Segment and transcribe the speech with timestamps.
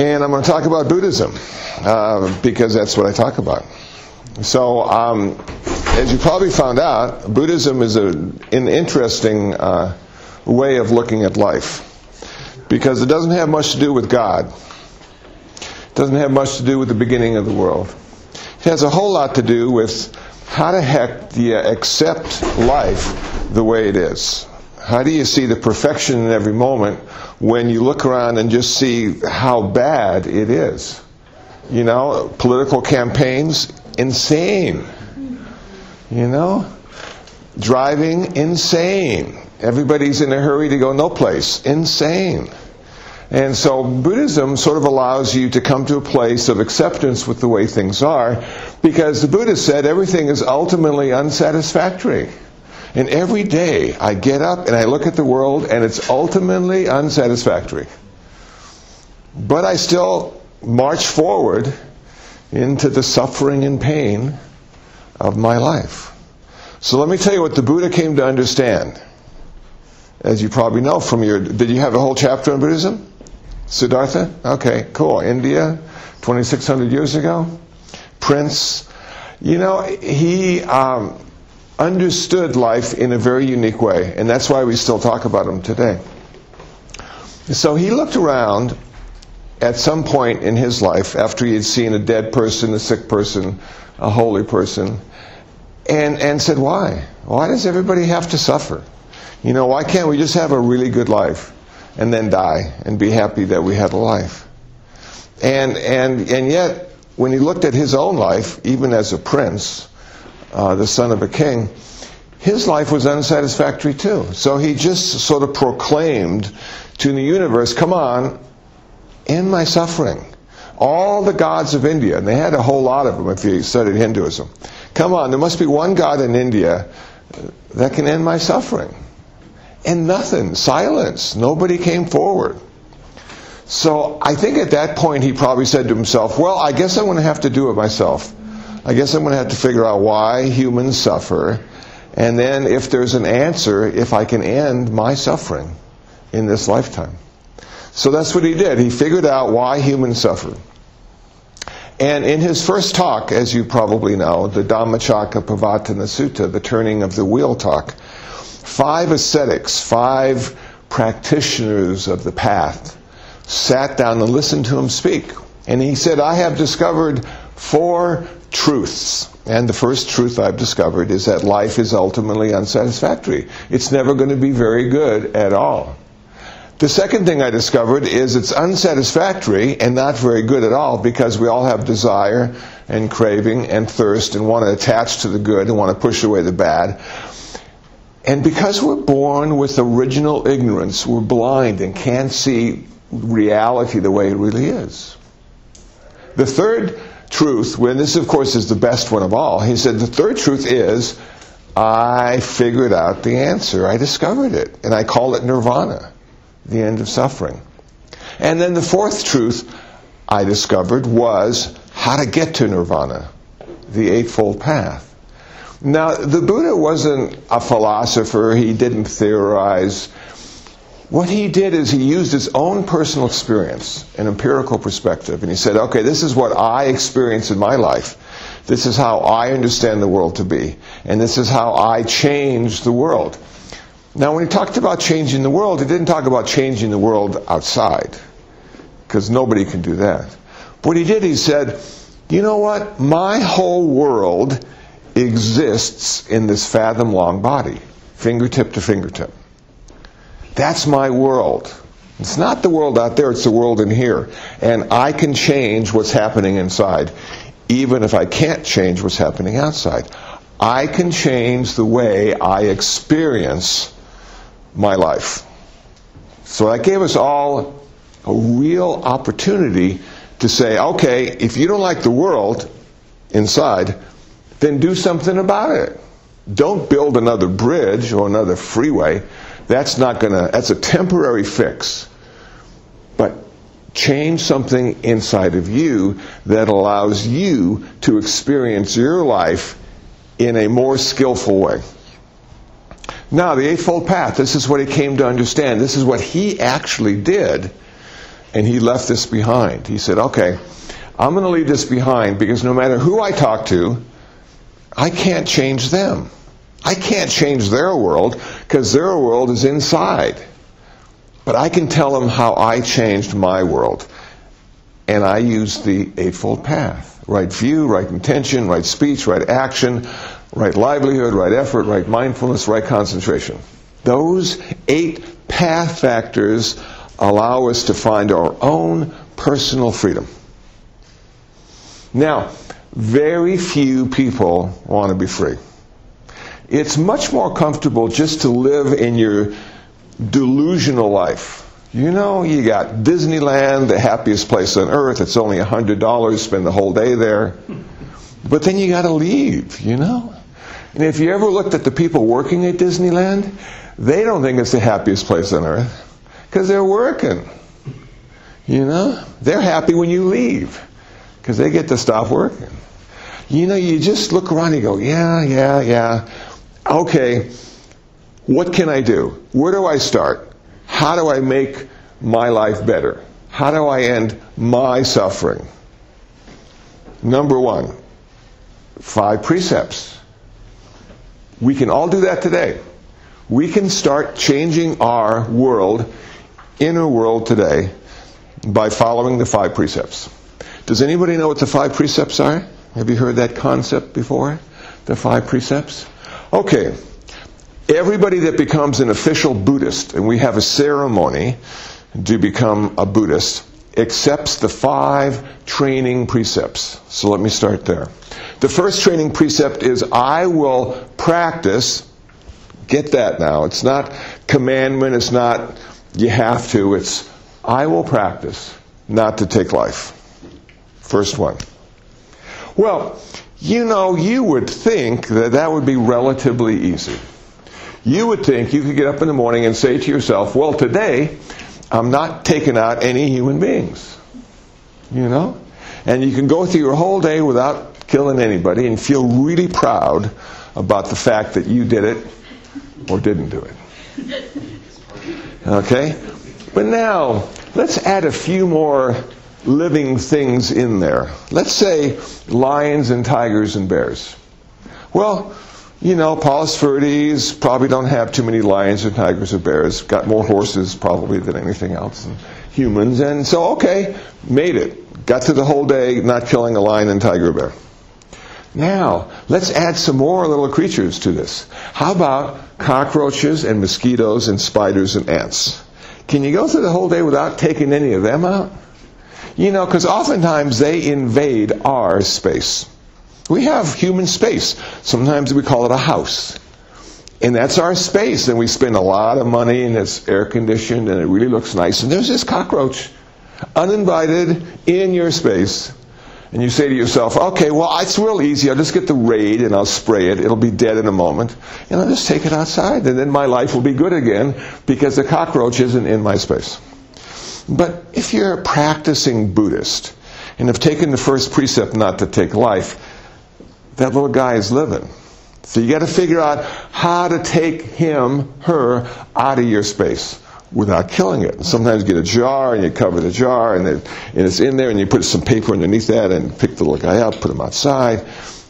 [0.00, 1.34] And I'm going to talk about Buddhism
[1.82, 3.66] uh, because that's what I talk about.
[4.40, 5.38] So, um,
[5.98, 9.94] as you probably found out, Buddhism is a, an interesting uh,
[10.46, 11.86] way of looking at life
[12.70, 14.50] because it doesn't have much to do with God.
[15.60, 17.94] It doesn't have much to do with the beginning of the world.
[18.32, 23.52] It has a whole lot to do with how the heck do you accept life
[23.52, 24.46] the way it is?
[24.90, 26.98] How do you see the perfection in every moment
[27.38, 31.00] when you look around and just see how bad it is?
[31.70, 34.84] You know, political campaigns, insane.
[36.10, 36.66] You know?
[37.60, 39.38] Driving, insane.
[39.60, 41.64] Everybody's in a hurry to go no place.
[41.64, 42.50] Insane.
[43.30, 47.38] And so Buddhism sort of allows you to come to a place of acceptance with
[47.38, 48.42] the way things are
[48.82, 52.28] because the Buddha said everything is ultimately unsatisfactory.
[52.94, 56.88] And every day I get up and I look at the world and it's ultimately
[56.88, 57.86] unsatisfactory.
[59.36, 61.72] But I still march forward
[62.52, 64.36] into the suffering and pain
[65.20, 66.12] of my life.
[66.80, 69.00] So let me tell you what the Buddha came to understand.
[70.22, 73.06] As you probably know from your, did you have a whole chapter on Buddhism?
[73.66, 74.34] Siddhartha?
[74.44, 75.20] Okay, cool.
[75.20, 75.78] India,
[76.22, 77.46] 2,600 years ago.
[78.18, 78.88] Prince.
[79.40, 81.18] You know, he um,
[81.80, 85.62] understood life in a very unique way, and that's why we still talk about him
[85.62, 86.00] today.
[87.46, 88.76] So he looked around
[89.60, 93.08] at some point in his life after he had seen a dead person, a sick
[93.08, 93.58] person,
[93.98, 95.00] a holy person,
[95.88, 97.04] and, and said, Why?
[97.24, 98.84] Why does everybody have to suffer?
[99.42, 101.52] You know, why can't we just have a really good life?
[101.96, 104.46] and then die and be happy that we had a life.
[105.42, 109.88] And, and, and yet, when he looked at his own life, even as a prince,
[110.52, 111.68] uh, the son of a king,
[112.38, 114.26] his life was unsatisfactory too.
[114.32, 116.52] So he just sort of proclaimed
[116.98, 118.42] to the universe, come on,
[119.26, 120.24] end my suffering.
[120.78, 123.62] All the gods of India, and they had a whole lot of them if you
[123.62, 124.48] studied Hinduism.
[124.94, 126.88] Come on, there must be one God in India
[127.74, 128.94] that can end my suffering.
[129.84, 131.36] And nothing, silence.
[131.36, 132.58] Nobody came forward.
[133.66, 137.04] So I think at that point he probably said to himself, well, I guess I'm
[137.04, 138.34] going to have to do it myself.
[138.84, 141.60] I guess I'm going to have to figure out why humans suffer.
[142.14, 145.74] And then if there's an answer, if I can end my suffering
[146.32, 147.16] in this lifetime.
[147.92, 148.78] So that's what he did.
[148.78, 150.56] He figured out why humans suffer.
[151.98, 157.14] And in his first talk, as you probably know, the Dhammacakkappavattana Sutta, the turning of
[157.14, 160.58] the wheel talk, five ascetics, five
[160.88, 162.96] practitioners of the path,
[163.42, 165.32] sat down and listened to him speak.
[165.66, 169.28] And he said, I have discovered four truths.
[169.46, 173.48] And the first truth I've discovered is that life is ultimately unsatisfactory.
[173.70, 175.96] It's never going to be very good at all.
[176.78, 181.38] The second thing I discovered is it's unsatisfactory and not very good at all because
[181.38, 182.54] we all have desire
[182.88, 186.24] and craving and thirst and want to attach to the good and want to push
[186.24, 186.98] away the bad.
[188.24, 194.30] And because we're born with original ignorance, we're blind and can't see reality the way
[194.30, 195.18] it really is.
[196.36, 196.98] The third
[197.30, 200.36] truth, when this of course is the best one of all, he said the third
[200.36, 201.18] truth is
[201.76, 203.86] I figured out the answer.
[203.86, 204.84] I discovered it.
[204.84, 206.12] And I call it nirvana,
[206.66, 207.60] the end of suffering.
[208.38, 209.74] And then the fourth truth
[210.28, 213.28] I discovered was how to get to nirvana,
[213.90, 215.06] the Eightfold Path.
[215.82, 220.10] Now, the Buddha wasn't a philosopher, he didn't theorize.
[221.10, 225.56] What he did is he used his own personal experience, an empirical perspective, and he
[225.56, 228.16] said, okay, this is what I experience in my life.
[228.66, 230.76] This is how I understand the world to be.
[231.04, 233.38] And this is how I change the world.
[234.14, 237.42] Now, when he talked about changing the world, he didn't talk about changing the world
[237.48, 238.16] outside,
[239.08, 240.26] because nobody can do that.
[240.84, 241.80] What he did, he said,
[242.28, 243.00] you know what?
[243.00, 244.64] My whole world
[245.16, 247.80] exists in this fathom long body,
[248.14, 249.32] fingertip to fingertip.
[250.60, 251.74] That's my world.
[252.18, 254.28] It's not the world out there, it's the world in here.
[254.60, 257.10] And I can change what's happening inside,
[257.70, 260.10] even if I can't change what's happening outside.
[260.60, 263.94] I can change the way I experience
[264.74, 265.46] my life.
[266.44, 267.82] So that gave us all
[268.26, 269.98] a real opportunity
[270.40, 272.70] to say, okay, if you don't like the world
[273.30, 273.96] inside,
[274.58, 275.98] then do something about it.
[276.52, 279.22] Don't build another bridge or another freeway.
[279.70, 282.08] That's not going to, that's a temporary fix.
[283.16, 283.34] But
[283.94, 289.78] change something inside of you that allows you to experience your life
[290.40, 291.82] in a more skillful way.
[293.30, 295.80] Now, the Eightfold Path, this is what he came to understand.
[295.80, 297.70] This is what he actually did.
[298.52, 299.86] and he left this behind.
[299.86, 300.58] He said, okay,
[301.16, 304.02] I'm going to leave this behind because no matter who I talk to,
[304.96, 306.28] I can't change them.
[306.84, 310.42] I can't change their world because their world is inside.
[311.44, 314.06] But I can tell them how I changed my world.
[315.08, 320.06] And I use the Eightfold Path right view, right intention, right speech, right action,
[320.52, 323.56] right livelihood, right effort, right mindfulness, right concentration.
[324.02, 326.82] Those eight path factors
[327.20, 330.26] allow us to find our own personal freedom.
[332.12, 332.50] Now,
[332.92, 335.56] very few people want to be free.
[336.70, 339.52] It's much more comfortable just to live in your
[340.30, 341.66] delusional life.
[341.92, 345.20] You know, you got Disneyland, the happiest place on earth.
[345.20, 347.56] It's only $100, spend the whole day there.
[348.48, 350.32] But then you got to leave, you know?
[350.94, 353.52] And if you ever looked at the people working at Disneyland,
[353.98, 356.06] they don't think it's the happiest place on earth
[356.48, 357.48] because they're working.
[358.68, 359.24] You know?
[359.42, 360.80] They're happy when you leave
[361.42, 362.70] because they get to stop working.
[363.48, 366.28] You know, you just look around and go, yeah, yeah, yeah.
[366.90, 367.48] Okay,
[368.46, 369.46] what can I do?
[369.52, 370.50] Where do I start?
[370.86, 371.86] How do I make
[372.20, 373.24] my life better?
[373.48, 375.64] How do I end my suffering?
[377.22, 377.94] Number one,
[378.98, 380.18] five precepts.
[381.60, 382.80] We can all do that today.
[383.48, 386.12] We can start changing our world,
[386.80, 387.92] inner world today,
[388.66, 390.28] by following the five precepts.
[390.86, 392.66] Does anybody know what the five precepts are?
[392.96, 394.58] Have you heard that concept before?
[395.04, 396.09] The five precepts?
[396.52, 396.94] Okay.
[397.88, 401.56] Everybody that becomes an official Buddhist, and we have a ceremony
[402.24, 403.66] to become a Buddhist,
[403.96, 407.00] accepts the five training precepts.
[407.08, 408.08] So let me start there.
[408.60, 412.08] The first training precept is I will practice.
[412.86, 413.64] Get that now.
[413.64, 414.12] It's not
[414.46, 415.78] commandment, it's not
[416.14, 417.28] you have to, it's
[417.64, 418.76] I will practice
[419.08, 420.12] not to take life.
[421.00, 421.56] First one.
[422.76, 423.20] Well,
[423.60, 427.18] you know, you would think that that would be relatively easy.
[428.04, 430.72] You would think you could get up in the morning and say to yourself, well,
[430.72, 431.38] today
[431.92, 434.16] I'm not taking out any human beings.
[435.12, 435.60] You know?
[436.06, 440.30] And you can go through your whole day without killing anybody and feel really proud
[440.74, 442.26] about the fact that you did it
[443.10, 443.74] or didn't do it.
[445.66, 446.18] Okay?
[446.72, 449.14] But now, let's add a few more
[449.64, 451.30] living things in there.
[451.50, 452.18] Let's say
[452.48, 454.36] lions and tigers and bears.
[455.12, 455.54] Well,
[456.00, 460.02] you know, Palos Verdes probably don't have too many lions or tigers or bears.
[460.02, 462.36] Got more horses probably than anything else, and
[462.72, 463.20] humans.
[463.20, 464.16] And so, okay,
[464.48, 465.26] made it.
[465.26, 467.72] Got through the whole day not killing a lion and tiger or bear.
[468.74, 471.68] Now, let's add some more little creatures to this.
[471.92, 475.82] How about cockroaches and mosquitoes and spiders and ants?
[476.28, 478.70] Can you go through the whole day without taking any of them out?
[479.56, 482.86] You know, because oftentimes they invade our space.
[483.48, 484.80] We have human space.
[485.02, 486.58] Sometimes we call it a house.
[487.42, 488.48] And that's our space.
[488.48, 491.74] And we spend a lot of money and it's air conditioned and it really looks
[491.74, 492.02] nice.
[492.02, 493.10] And there's this cockroach,
[493.74, 495.92] uninvited, in your space
[496.52, 498.70] and you say to yourself, okay, well, it's real easy.
[498.70, 500.40] I'll just get the Raid and I'll spray it.
[500.40, 501.56] It'll be dead in a moment.
[501.88, 503.06] And I'll just take it outside.
[503.06, 506.80] And then my life will be good again because the cockroach isn't in my space.
[507.68, 510.16] But if you're a practicing Buddhist
[510.58, 512.98] and have taken the first precept not to take life,
[513.96, 515.08] that little guy is living.
[515.62, 520.40] So you got to figure out how to take him, her, out of your space
[520.72, 521.64] without killing it.
[521.64, 524.76] Sometimes you get a jar and you cover the jar and, it, and it's in
[524.76, 527.50] there and you put some paper underneath that and pick the little guy up, put
[527.50, 528.24] him outside.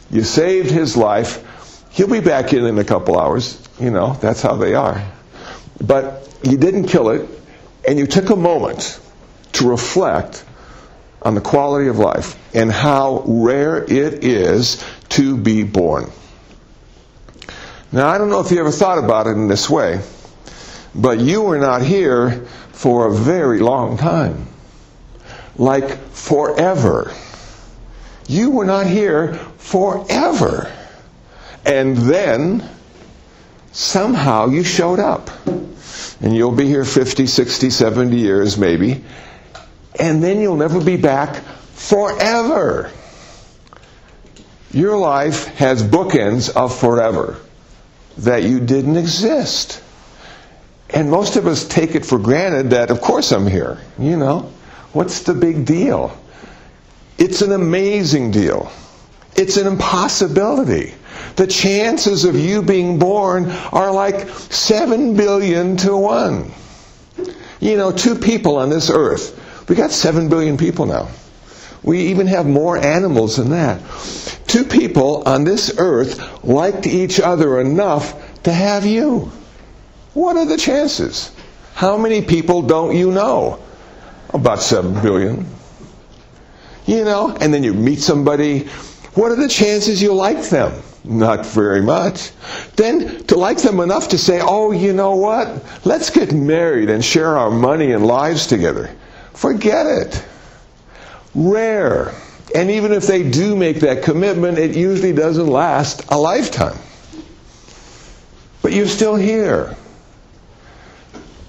[0.09, 1.47] You saved his life.
[1.91, 3.61] He'll be back in in a couple hours.
[3.79, 5.03] You know, that's how they are.
[5.81, 7.27] But you didn't kill it
[7.87, 8.99] and you took a moment
[9.53, 10.45] to reflect
[11.21, 16.09] on the quality of life and how rare it is to be born.
[17.91, 20.01] Now, I don't know if you ever thought about it in this way.
[20.93, 24.47] But you were not here for a very long time.
[25.55, 27.13] Like forever.
[28.27, 30.71] You were not here forever.
[31.65, 32.67] And then
[33.71, 35.29] somehow you showed up.
[36.21, 39.03] And you'll be here 50, 60, 70 years maybe.
[39.99, 41.35] And then you'll never be back
[41.73, 42.91] forever.
[44.71, 47.37] Your life has bookends of forever
[48.19, 49.81] that you didn't exist.
[50.89, 53.79] And most of us take it for granted that, of course, I'm here.
[53.97, 54.51] You know,
[54.93, 56.17] what's the big deal?
[57.17, 58.71] It's an amazing deal.
[59.35, 60.93] It's an impossibility.
[61.35, 66.51] The chances of you being born are like 7 billion to 1.
[67.59, 69.37] You know, two people on this earth.
[69.69, 71.09] We got 7 billion people now.
[71.83, 73.81] We even have more animals than that.
[74.47, 79.31] Two people on this earth liked each other enough to have you.
[80.13, 81.31] What are the chances?
[81.73, 83.59] How many people don't you know?
[84.33, 85.45] About 7 billion.
[86.85, 88.67] You know, and then you meet somebody.
[89.13, 90.81] What are the chances you like them?
[91.03, 92.31] Not very much.
[92.75, 95.63] Then to like them enough to say, oh, you know what?
[95.83, 98.95] Let's get married and share our money and lives together.
[99.33, 100.25] Forget it.
[101.33, 102.13] Rare.
[102.53, 106.77] And even if they do make that commitment, it usually doesn't last a lifetime.
[108.61, 109.75] But you're still here.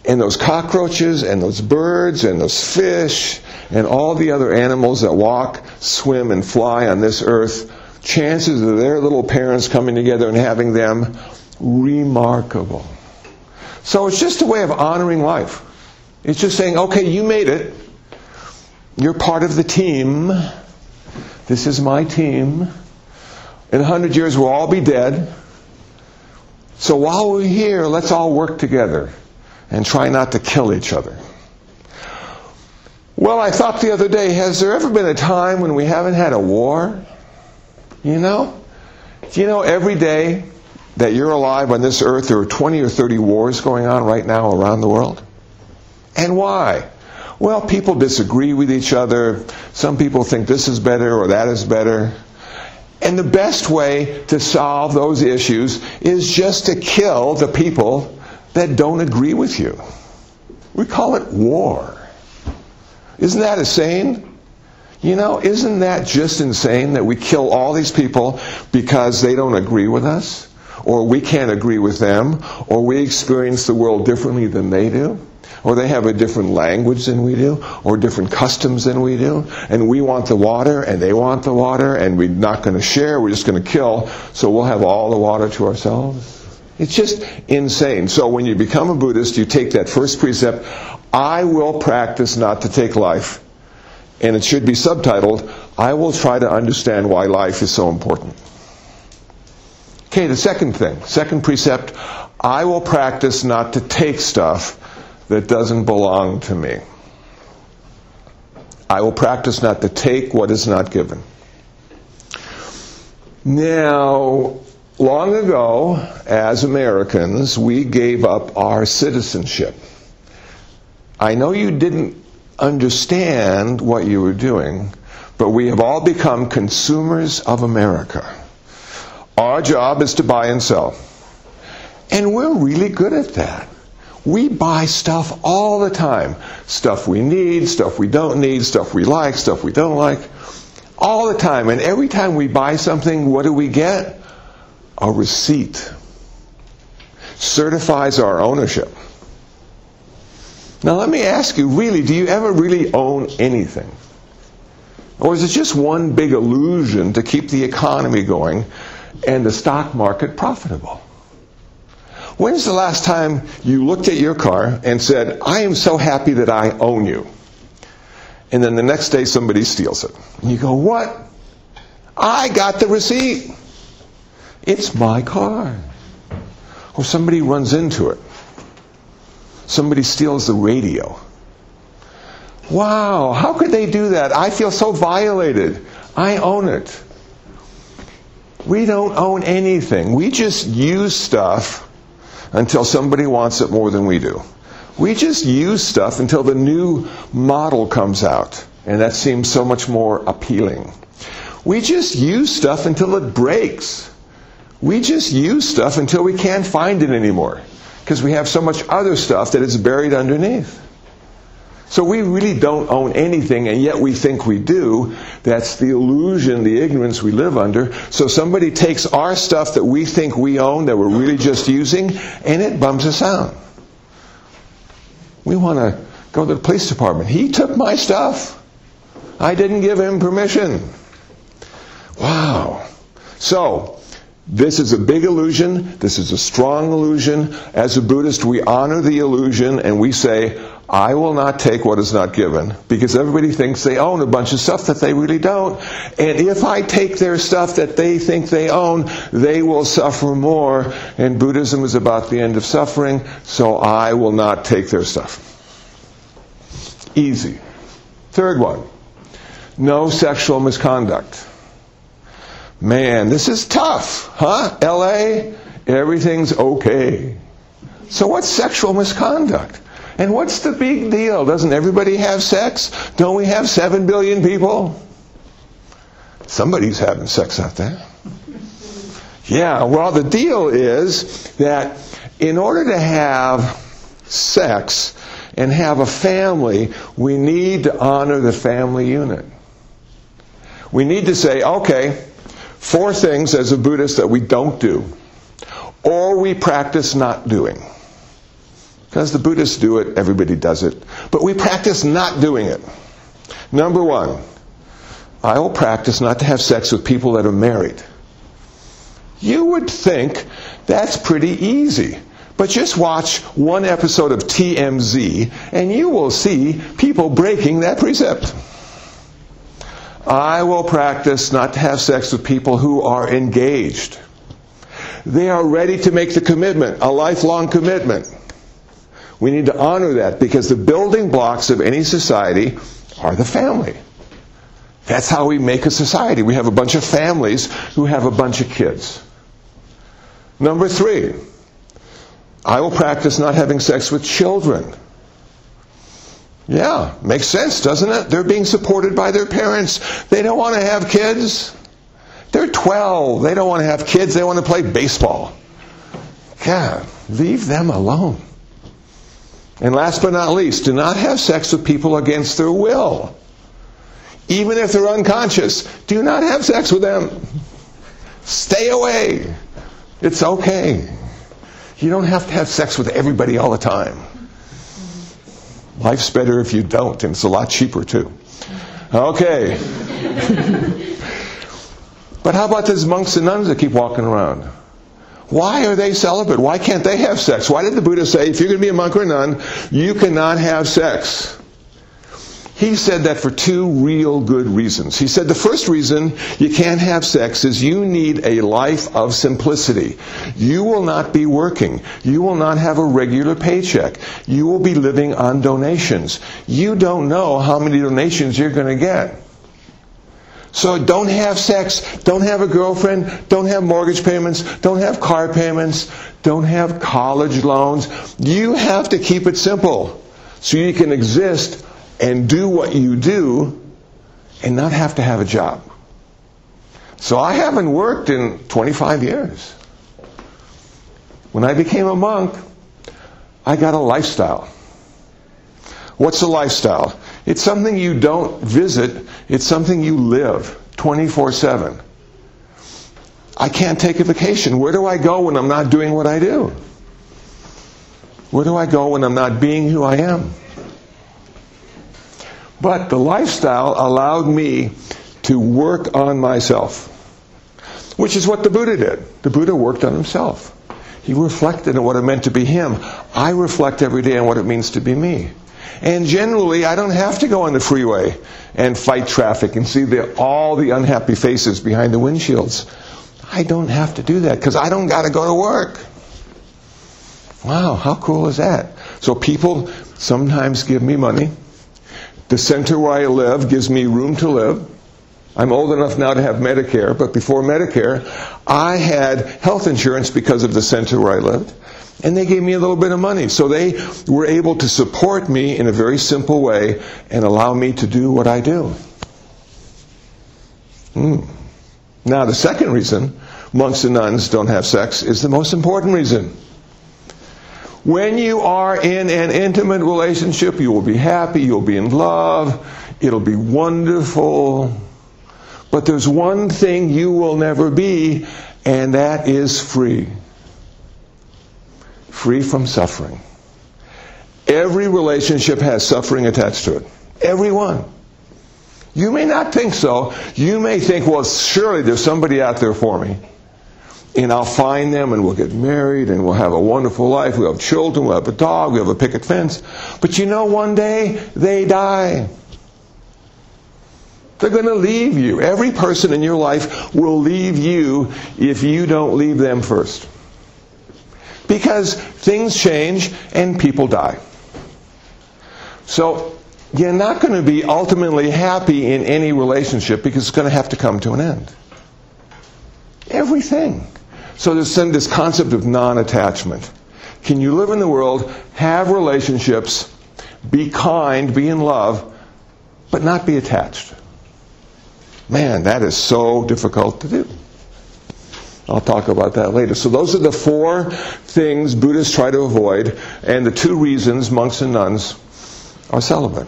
[0.05, 3.41] And those cockroaches and those birds and those fish
[3.71, 7.71] and all the other animals that walk, swim, and fly on this earth,
[8.03, 11.17] chances of their little parents coming together and having them,
[11.61, 12.85] remarkable.
[13.85, 15.63] So it's just a way of honoring life.
[16.25, 17.75] It's just saying, okay, you made it.
[18.97, 20.33] You're part of the team.
[21.47, 22.69] This is my team.
[23.73, 25.33] In a hundred years, we'll all be dead.
[26.77, 29.13] So while we're here, let's all work together
[29.73, 31.19] and try not to kill each other.
[33.17, 36.15] Well, I thought the other day, has there ever been a time when we haven't
[36.15, 37.05] had a war?
[38.05, 38.61] You know?
[39.33, 40.45] Do you know every day
[40.99, 44.27] that you're alive on this earth, there are 20 or 30 wars going on right
[44.27, 45.23] now around the world?
[46.17, 46.91] And why?
[47.39, 49.45] Well, people disagree with each other.
[49.73, 52.13] Some people think this is better or that is better.
[53.01, 58.19] And the best way to solve those issues is just to kill the people
[58.55, 59.81] that don't agree with you.
[60.75, 61.99] We call it war.
[63.19, 64.39] Isn't that insane?
[65.01, 68.41] You know, isn't that just insane that we kill all these people
[68.71, 70.49] because they don't agree with us?
[70.85, 72.43] Or we can't agree with them?
[72.69, 75.19] Or we experience the world differently than they do?
[75.65, 79.47] or they have a different language than we do, or different customs than we do,
[79.69, 82.83] and we want the water, and they want the water, and we're not going to
[82.83, 86.42] share, we're just going to kill, so we'll have all the water to ourselves.
[86.83, 88.09] It's just insane.
[88.09, 90.67] So when you become a Buddhist, you take that first precept,
[91.13, 93.39] I will practice not to take life.
[94.21, 95.49] And it should be subtitled,
[95.79, 98.35] I will try to understand why life is so important.
[100.07, 101.93] Okay, the second thing, second precept,
[102.41, 104.77] I will practice not to take stuff
[105.29, 106.81] that doesn't belong to me.
[108.91, 111.23] I will practice not to take what is not given.
[113.45, 114.57] Now,
[115.03, 119.75] long ago, as Americans, we gave up our citizenship.
[121.19, 122.25] I know you didn't
[122.59, 124.95] understand what you were doing,
[125.39, 128.25] but we have all become consumers of America.
[129.37, 130.95] Our job is to buy and sell.
[132.13, 133.69] And we're really good at that.
[134.25, 136.37] We buy stuff all the time.
[136.67, 140.21] Stuff we need, stuff we don't need, stuff we like, stuff we don't like.
[140.97, 141.71] All the time.
[141.71, 144.22] And every time we buy something, what do we get?
[144.99, 145.93] A receipt.
[147.37, 148.89] Certifies our ownership.
[150.85, 153.91] Now let me ask you, really, do you ever really own anything?
[155.21, 158.65] Or is it just one big illusion to keep the economy going
[159.27, 161.01] and the stock market profitable?
[162.39, 166.33] When's the last time you looked at your car and said, I am so happy
[166.33, 167.27] that I own you?
[168.51, 170.11] And then the next day somebody steals it.
[170.41, 171.17] And you go, What?
[172.17, 173.53] I got the receipt.
[174.65, 175.77] It's my car.
[176.95, 178.19] Or somebody runs into it.
[179.67, 181.19] Somebody steals the radio.
[182.71, 184.35] Wow, how could they do that?
[184.35, 185.85] I feel so violated.
[186.17, 187.03] I own it.
[188.67, 190.15] We don't own anything.
[190.15, 191.89] We just use stuff
[192.53, 194.43] until somebody wants it more than we do.
[194.99, 199.89] We just use stuff until the new model comes out, and that seems so much
[199.89, 200.93] more appealing.
[201.65, 204.12] We just use stuff until it breaks.
[204.83, 207.63] We just use stuff until we can't find it anymore
[208.01, 210.81] because we have so much other stuff that is buried underneath.
[211.93, 215.15] So we really don't own anything, and yet we think we do.
[215.43, 217.93] That's the illusion, the ignorance we live under.
[218.11, 222.17] So somebody takes our stuff that we think we own, that we're really just using,
[222.47, 223.55] and it bums us out.
[225.45, 227.29] We want to go to the police department.
[227.29, 228.59] He took my stuff.
[229.39, 230.81] I didn't give him permission.
[232.19, 232.89] Wow.
[233.39, 234.01] So,
[234.47, 235.97] this is a big illusion.
[235.99, 237.55] This is a strong illusion.
[237.75, 241.99] As a Buddhist, we honor the illusion and we say, I will not take what
[241.99, 245.39] is not given because everybody thinks they own a bunch of stuff that they really
[245.39, 245.81] don't.
[246.19, 250.93] And if I take their stuff that they think they own, they will suffer more.
[251.17, 255.49] And Buddhism is about the end of suffering, so I will not take their stuff.
[257.15, 257.59] Easy.
[258.33, 258.83] Third one,
[259.79, 261.47] no sexual misconduct.
[262.83, 264.77] Man, this is tough, huh?
[264.83, 265.53] LA,
[265.87, 267.37] everything's okay.
[268.09, 269.81] So what's sexual misconduct?
[270.19, 271.45] And what's the big deal?
[271.45, 272.91] Doesn't everybody have sex?
[273.17, 275.01] Don't we have 7 billion people?
[276.49, 278.05] Somebody's having sex out there.
[279.45, 281.97] Yeah, well, the deal is that
[282.41, 283.61] in order to have
[284.25, 285.17] sex
[285.57, 289.45] and have a family, we need to honor the family unit.
[290.91, 292.25] We need to say, okay,
[292.83, 295.05] four things as a Buddhist that we don't do,
[296.03, 297.81] or we practice not doing.
[299.09, 301.01] Because the Buddhists do it, everybody does it.
[301.31, 302.81] But we practice not doing it.
[303.71, 304.43] Number one,
[305.45, 308.03] I will practice not to have sex with people that are married.
[309.41, 310.45] You would think
[310.87, 312.19] that's pretty easy.
[312.57, 318.55] But just watch one episode of TMZ and you will see people breaking that precept.
[320.27, 324.19] I will practice not to have sex with people who are engaged.
[325.27, 328.33] They are ready to make the commitment, a lifelong commitment.
[329.41, 332.79] We need to honor that because the building blocks of any society
[333.21, 333.97] are the family.
[335.07, 336.43] That's how we make a society.
[336.43, 339.23] We have a bunch of families who have a bunch of kids.
[340.61, 341.35] Number three,
[342.65, 344.95] I will practice not having sex with children.
[346.69, 348.31] Yeah, makes sense, doesn't it?
[348.31, 350.25] They're being supported by their parents.
[350.25, 351.77] They don't want to have kids.
[352.53, 353.43] They're 12.
[353.43, 354.35] They don't want to have kids.
[354.35, 355.55] They want to play baseball.
[356.65, 358.41] God, leave them alone.
[359.81, 363.35] And last but not least, do not have sex with people against their will.
[364.49, 367.45] Even if they're unconscious, do not have sex with them.
[368.45, 369.55] Stay away.
[370.21, 371.13] It's okay.
[371.99, 374.19] You don't have to have sex with everybody all the time.
[376.03, 378.33] Life's better if you don't, and it's a lot cheaper too.
[379.15, 379.79] Okay.
[382.43, 384.63] but how about those monks and nuns that keep walking around?
[385.49, 386.59] Why are they celibate?
[386.59, 387.69] Why can't they have sex?
[387.71, 389.63] Why did the Buddha say, if you're going to be a monk or a nun,
[389.91, 391.59] you cannot have sex?
[392.83, 395.17] He said that for two real good reasons.
[395.17, 399.35] He said the first reason you can't have sex is you need a life of
[399.35, 400.19] simplicity.
[400.57, 402.01] You will not be working.
[402.25, 404.19] You will not have a regular paycheck.
[404.49, 406.41] You will be living on donations.
[406.67, 409.37] You don't know how many donations you're going to get.
[410.73, 415.53] So don't have sex, don't have a girlfriend, don't have mortgage payments, don't have car
[415.55, 416.11] payments,
[416.43, 418.09] don't have college loans.
[418.41, 420.21] You have to keep it simple
[420.59, 421.87] so you can exist
[422.23, 423.79] and do what you do
[424.63, 425.83] and not have to have a job.
[427.17, 429.73] So I haven't worked in 25 years.
[431.51, 432.55] When I became a monk,
[433.67, 434.69] I got a lifestyle.
[436.17, 437.19] What's a lifestyle?
[437.45, 442.01] It's something you don't visit, it's something you live 24 7.
[443.57, 444.79] I can't take a vacation.
[444.79, 446.73] Where do I go when I'm not doing what I do?
[448.51, 450.53] Where do I go when I'm not being who I am?
[452.83, 454.91] But the lifestyle allowed me
[455.43, 457.07] to work on myself,
[458.17, 459.43] which is what the Buddha did.
[459.43, 460.77] The Buddha worked on himself.
[461.23, 462.97] He reflected on what it meant to be him.
[463.33, 465.53] I reflect every day on what it means to be me.
[466.01, 468.37] And generally, I don't have to go on the freeway
[468.75, 472.93] and fight traffic and see the, all the unhappy faces behind the windshields.
[473.53, 476.05] I don't have to do that because I don't got to go to work.
[477.65, 478.99] Wow, how cool is that?
[479.21, 481.51] So people sometimes give me money
[482.53, 484.87] the center where I live gives me room to live.
[485.57, 488.23] I'm old enough now to have Medicare, but before Medicare,
[488.67, 491.73] I had health insurance because of the center where I lived.
[492.23, 493.49] And they gave me a little bit of money.
[493.49, 497.95] So they were able to support me in a very simple way and allow me
[497.95, 498.95] to do what I do.
[501.15, 501.49] Mm.
[502.27, 503.41] Now, the second reason
[503.73, 506.55] monks and nuns don't have sex is the most important reason.
[508.05, 512.85] When you are in an intimate relationship, you will be happy, you'll be in love,
[513.21, 514.97] it'll be wonderful.
[515.93, 518.47] But there's one thing you will never be,
[518.85, 520.29] and that is free.
[522.31, 523.41] Free from suffering.
[524.67, 527.07] Every relationship has suffering attached to it.
[527.41, 528.05] Every one.
[529.15, 530.35] You may not think so.
[530.57, 533.37] You may think, well, surely there's somebody out there for me
[534.35, 537.59] and I'll find them and we'll get married and we'll have a wonderful life.
[537.59, 539.83] We'll have children, we'll have a dog, we'll have a picket fence.
[540.21, 542.49] But you know, one day they die.
[544.59, 545.61] They're going to leave you.
[545.61, 550.29] Every person in your life will leave you if you don't leave them first.
[551.67, 554.39] Because things change and people die.
[556.07, 556.57] So,
[556.95, 560.91] you're not going to be ultimately happy in any relationship because it's going to have
[560.91, 561.75] to come to an end.
[563.31, 564.07] Everything.
[564.57, 566.91] So there's this concept of non attachment.
[567.43, 570.15] Can you live in the world, have relationships,
[570.71, 572.33] be kind, be in love,
[573.11, 574.15] but not be attached?
[575.49, 577.49] Man, that is so difficult to do.
[578.89, 579.95] I'll talk about that later.
[579.95, 584.81] So those are the four things Buddhists try to avoid, and the two reasons monks
[584.83, 585.35] and nuns
[586.11, 586.67] are celibate.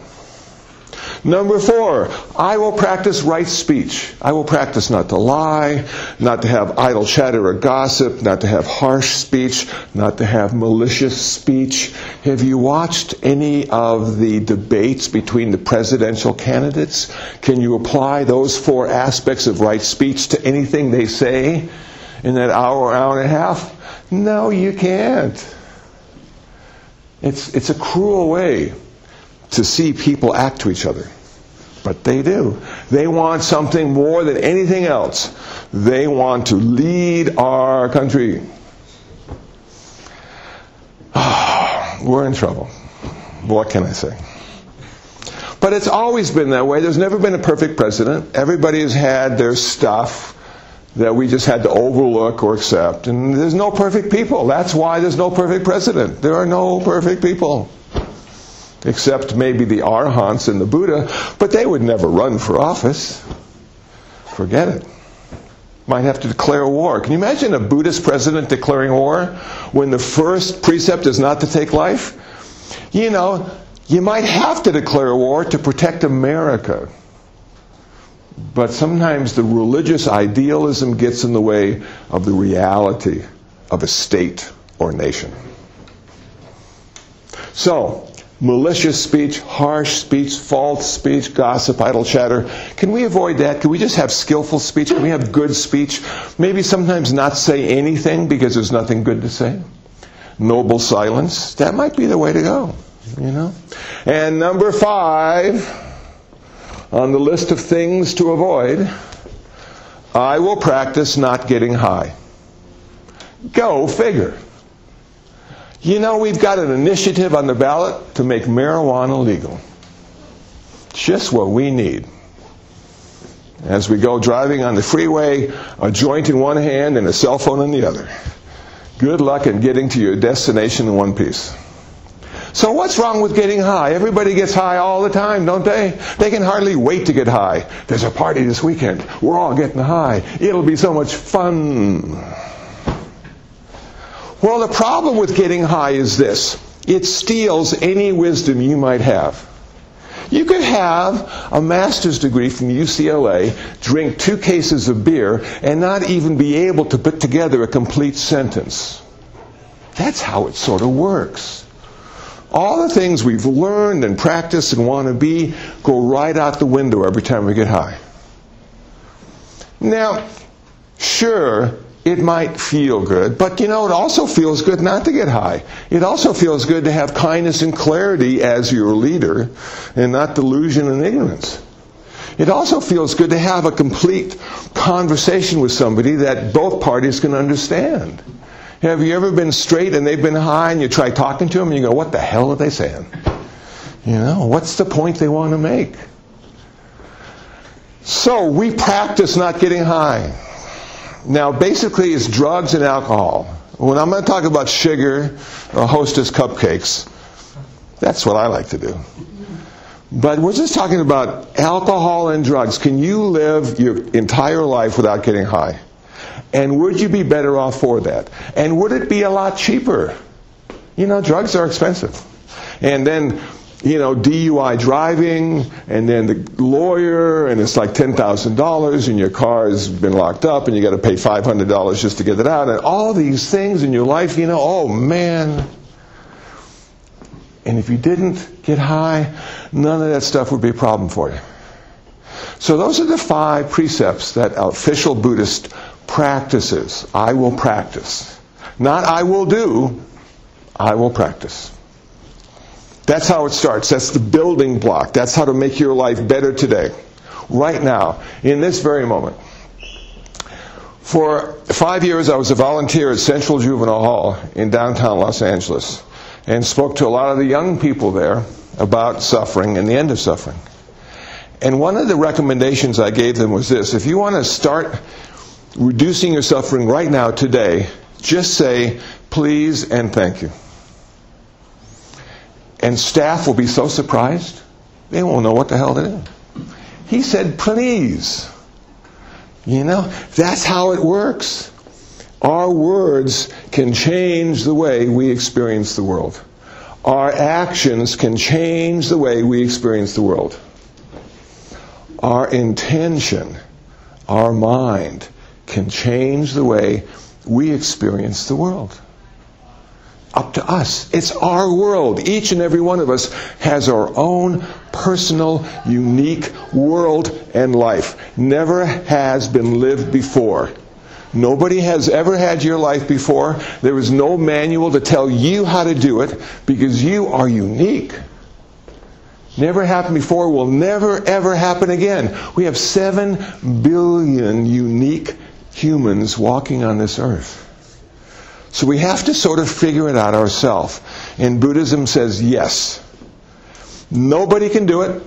[1.27, 4.13] Number four, I will practice right speech.
[4.21, 5.87] I will practice not to lie,
[6.19, 10.53] not to have idle chatter or gossip, not to have harsh speech, not to have
[10.53, 11.95] malicious speech.
[12.25, 17.11] Have you watched any of the debates between the presidential candidates?
[17.41, 21.67] Can you apply those four aspects of right speech to anything they say
[22.23, 24.13] in that hour, hour and a half?
[24.13, 25.57] No, you can't.
[27.23, 28.75] It's, it's a cruel way
[29.57, 31.09] to see people act to each other.
[31.83, 32.61] But they do.
[32.91, 35.35] They want something more than anything else.
[35.73, 38.41] They want to lead our country.
[42.03, 42.67] We're in trouble.
[43.47, 44.19] What can I say?
[45.61, 46.81] But it's always been that way.
[46.81, 48.35] There's never been a perfect president.
[48.35, 50.33] Everybody has had their stuff
[50.97, 53.09] that we just had to overlook or accept.
[53.09, 54.47] And there's no perfect people.
[54.47, 56.23] That's why there's no perfect president.
[56.23, 57.69] There are no perfect people
[58.85, 63.25] except maybe the Arahants and the Buddha, but they would never run for office.
[64.27, 64.87] Forget it.
[65.87, 67.01] Might have to declare war.
[67.01, 69.27] Can you imagine a Buddhist president declaring war
[69.73, 72.19] when the first precept is not to take life?
[72.93, 73.51] You know,
[73.87, 76.89] you might have to declare war to protect America.
[78.55, 83.23] But sometimes the religious idealism gets in the way of the reality
[83.71, 85.33] of a state or nation.
[87.53, 88.09] So,
[88.45, 92.49] malicious speech, harsh speech, false speech, gossip, idle chatter.
[92.77, 93.63] Can we avoid that?
[93.63, 94.89] Can we just have skillful speech?
[94.89, 96.03] Can we have good speech?
[96.39, 99.61] Maybe sometimes not say anything because there's nothing good to say.
[100.39, 101.55] Noble silence.
[101.55, 102.75] That might be the way to go,
[103.19, 103.55] you know?
[104.05, 105.67] And number five
[106.93, 108.91] on the list of things to avoid,
[110.15, 112.15] I will practice not getting high.
[113.53, 114.39] Go figure.
[115.85, 119.61] You know, we've got an initiative on the ballot to make marijuana legal.
[120.95, 122.07] Just what we need.
[123.65, 127.39] As we go driving on the freeway, a joint in one hand and a cell
[127.39, 128.09] phone in the other.
[128.99, 131.55] Good luck in getting to your destination in one piece.
[132.55, 133.93] So what's wrong with getting high?
[133.93, 136.01] Everybody gets high all the time, don't they?
[136.19, 137.69] They can hardly wait to get high.
[137.89, 139.05] There's a party this weekend.
[139.21, 140.23] We're all getting high.
[140.41, 142.25] It'll be so much fun.
[144.45, 149.49] Well, the problem with getting high is this it steals any wisdom you might have.
[150.31, 156.11] You could have a master's degree from UCLA, drink two cases of beer, and not
[156.11, 159.01] even be able to put together a complete sentence.
[159.97, 161.65] That's how it sort of works.
[162.53, 166.67] All the things we've learned and practiced and want to be go right out the
[166.67, 167.97] window every time we get high.
[169.81, 170.29] Now,
[170.99, 175.27] sure, it might feel good, but you know, it also feels good not to get
[175.27, 175.63] high.
[175.89, 179.51] It also feels good to have kindness and clarity as your leader
[179.97, 181.63] and not delusion and ignorance.
[182.37, 184.39] It also feels good to have a complete
[184.75, 188.23] conversation with somebody that both parties can understand.
[188.83, 191.69] Have you ever been straight and they've been high and you try talking to them
[191.69, 193.07] and you go, what the hell are they saying?
[194.05, 195.95] You know, what's the point they want to make?
[198.03, 200.39] So we practice not getting high.
[201.27, 203.45] Now, basically, it's drugs and alcohol.
[203.79, 205.37] When I'm going to talk about sugar
[205.73, 207.09] or hostess cupcakes,
[207.99, 208.99] that's what I like to do.
[210.13, 212.79] But we're just talking about alcohol and drugs.
[212.79, 215.81] Can you live your entire life without getting high?
[216.53, 218.31] And would you be better off for that?
[218.55, 220.17] And would it be a lot cheaper?
[220.97, 222.23] You know, drugs are expensive.
[222.81, 223.41] And then
[223.85, 229.69] you know, DUI driving, and then the lawyer, and it's like $10,000, and your car
[229.69, 232.71] has been locked up, and you got to pay $500 just to get it out,
[232.71, 235.69] and all these things in your life, you know, oh man.
[237.67, 239.35] And if you didn't get high,
[239.71, 241.39] none of that stuff would be a problem for you.
[242.59, 245.75] So those are the five precepts that official Buddhist
[246.07, 247.07] practices.
[247.15, 248.41] I will practice.
[248.79, 250.01] Not I will do,
[250.75, 251.74] I will practice.
[253.07, 253.91] That's how it starts.
[253.91, 255.13] That's the building block.
[255.13, 256.91] That's how to make your life better today,
[257.51, 259.37] right now, in this very moment.
[261.01, 266.03] For five years, I was a volunteer at Central Juvenile Hall in downtown Los Angeles
[266.47, 268.43] and spoke to a lot of the young people there
[268.79, 270.57] about suffering and the end of suffering.
[271.61, 274.99] And one of the recommendations I gave them was this if you want to start
[275.77, 277.89] reducing your suffering right now, today,
[278.21, 280.51] just say please and thank you.
[282.85, 284.61] And staff will be so surprised,
[285.09, 286.23] they won't know what the hell to do.
[287.07, 288.47] He said, please.
[289.65, 290.03] You know,
[290.37, 291.73] that's how it works.
[292.43, 296.45] Our words can change the way we experience the world.
[297.07, 300.61] Our actions can change the way we experience the world.
[302.19, 303.57] Our intention,
[304.29, 305.27] our mind,
[305.65, 307.05] can change the way
[307.47, 309.01] we experience the world.
[310.35, 311.13] Up to us.
[311.15, 312.29] It's our world.
[312.29, 318.37] Each and every one of us has our own personal, unique world and life.
[318.37, 320.73] Never has been lived before.
[321.33, 323.55] Nobody has ever had your life before.
[323.81, 328.19] There is no manual to tell you how to do it because you are unique.
[329.57, 332.37] Never happened before, will never ever happen again.
[332.57, 335.37] We have 7 billion unique
[335.73, 337.64] humans walking on this earth.
[338.75, 341.01] So we have to sort of figure it out ourselves.
[341.39, 343.01] And Buddhism says yes.
[344.11, 345.23] Nobody can do it.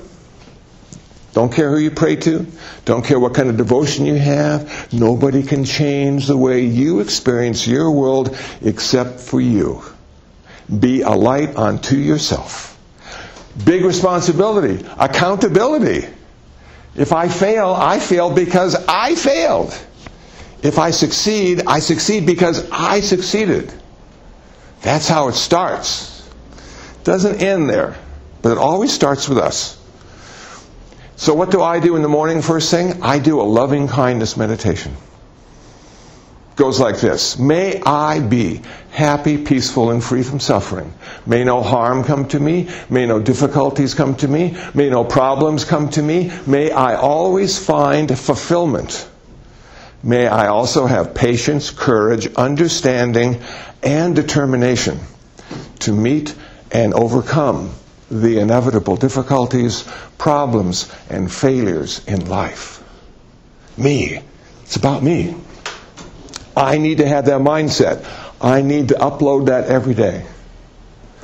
[1.31, 2.45] Don't care who you pray to.
[2.83, 4.91] Don't care what kind of devotion you have.
[4.91, 9.81] Nobody can change the way you experience your world except for you.
[10.79, 12.77] Be a light unto yourself.
[13.63, 14.85] Big responsibility.
[14.99, 16.05] Accountability.
[16.97, 19.73] If I fail, I fail because I failed.
[20.63, 23.71] If I succeed, I succeed because I succeeded.
[24.81, 26.27] That's how it starts.
[26.97, 27.95] It doesn't end there,
[28.41, 29.77] but it always starts with us.
[31.15, 33.01] So, what do I do in the morning first thing?
[33.01, 34.95] I do a loving kindness meditation.
[36.55, 40.91] Goes like this May I be happy, peaceful, and free from suffering.
[41.25, 42.67] May no harm come to me.
[42.89, 44.57] May no difficulties come to me.
[44.73, 46.31] May no problems come to me.
[46.47, 49.07] May I always find fulfillment
[50.03, 53.41] May I also have patience, courage, understanding,
[53.83, 54.99] and determination
[55.79, 56.35] to meet
[56.71, 57.73] and overcome
[58.09, 59.83] the inevitable difficulties,
[60.17, 62.83] problems, and failures in life.
[63.77, 64.21] Me.
[64.63, 65.35] It's about me.
[66.55, 68.05] I need to have that mindset.
[68.41, 70.25] I need to upload that every day.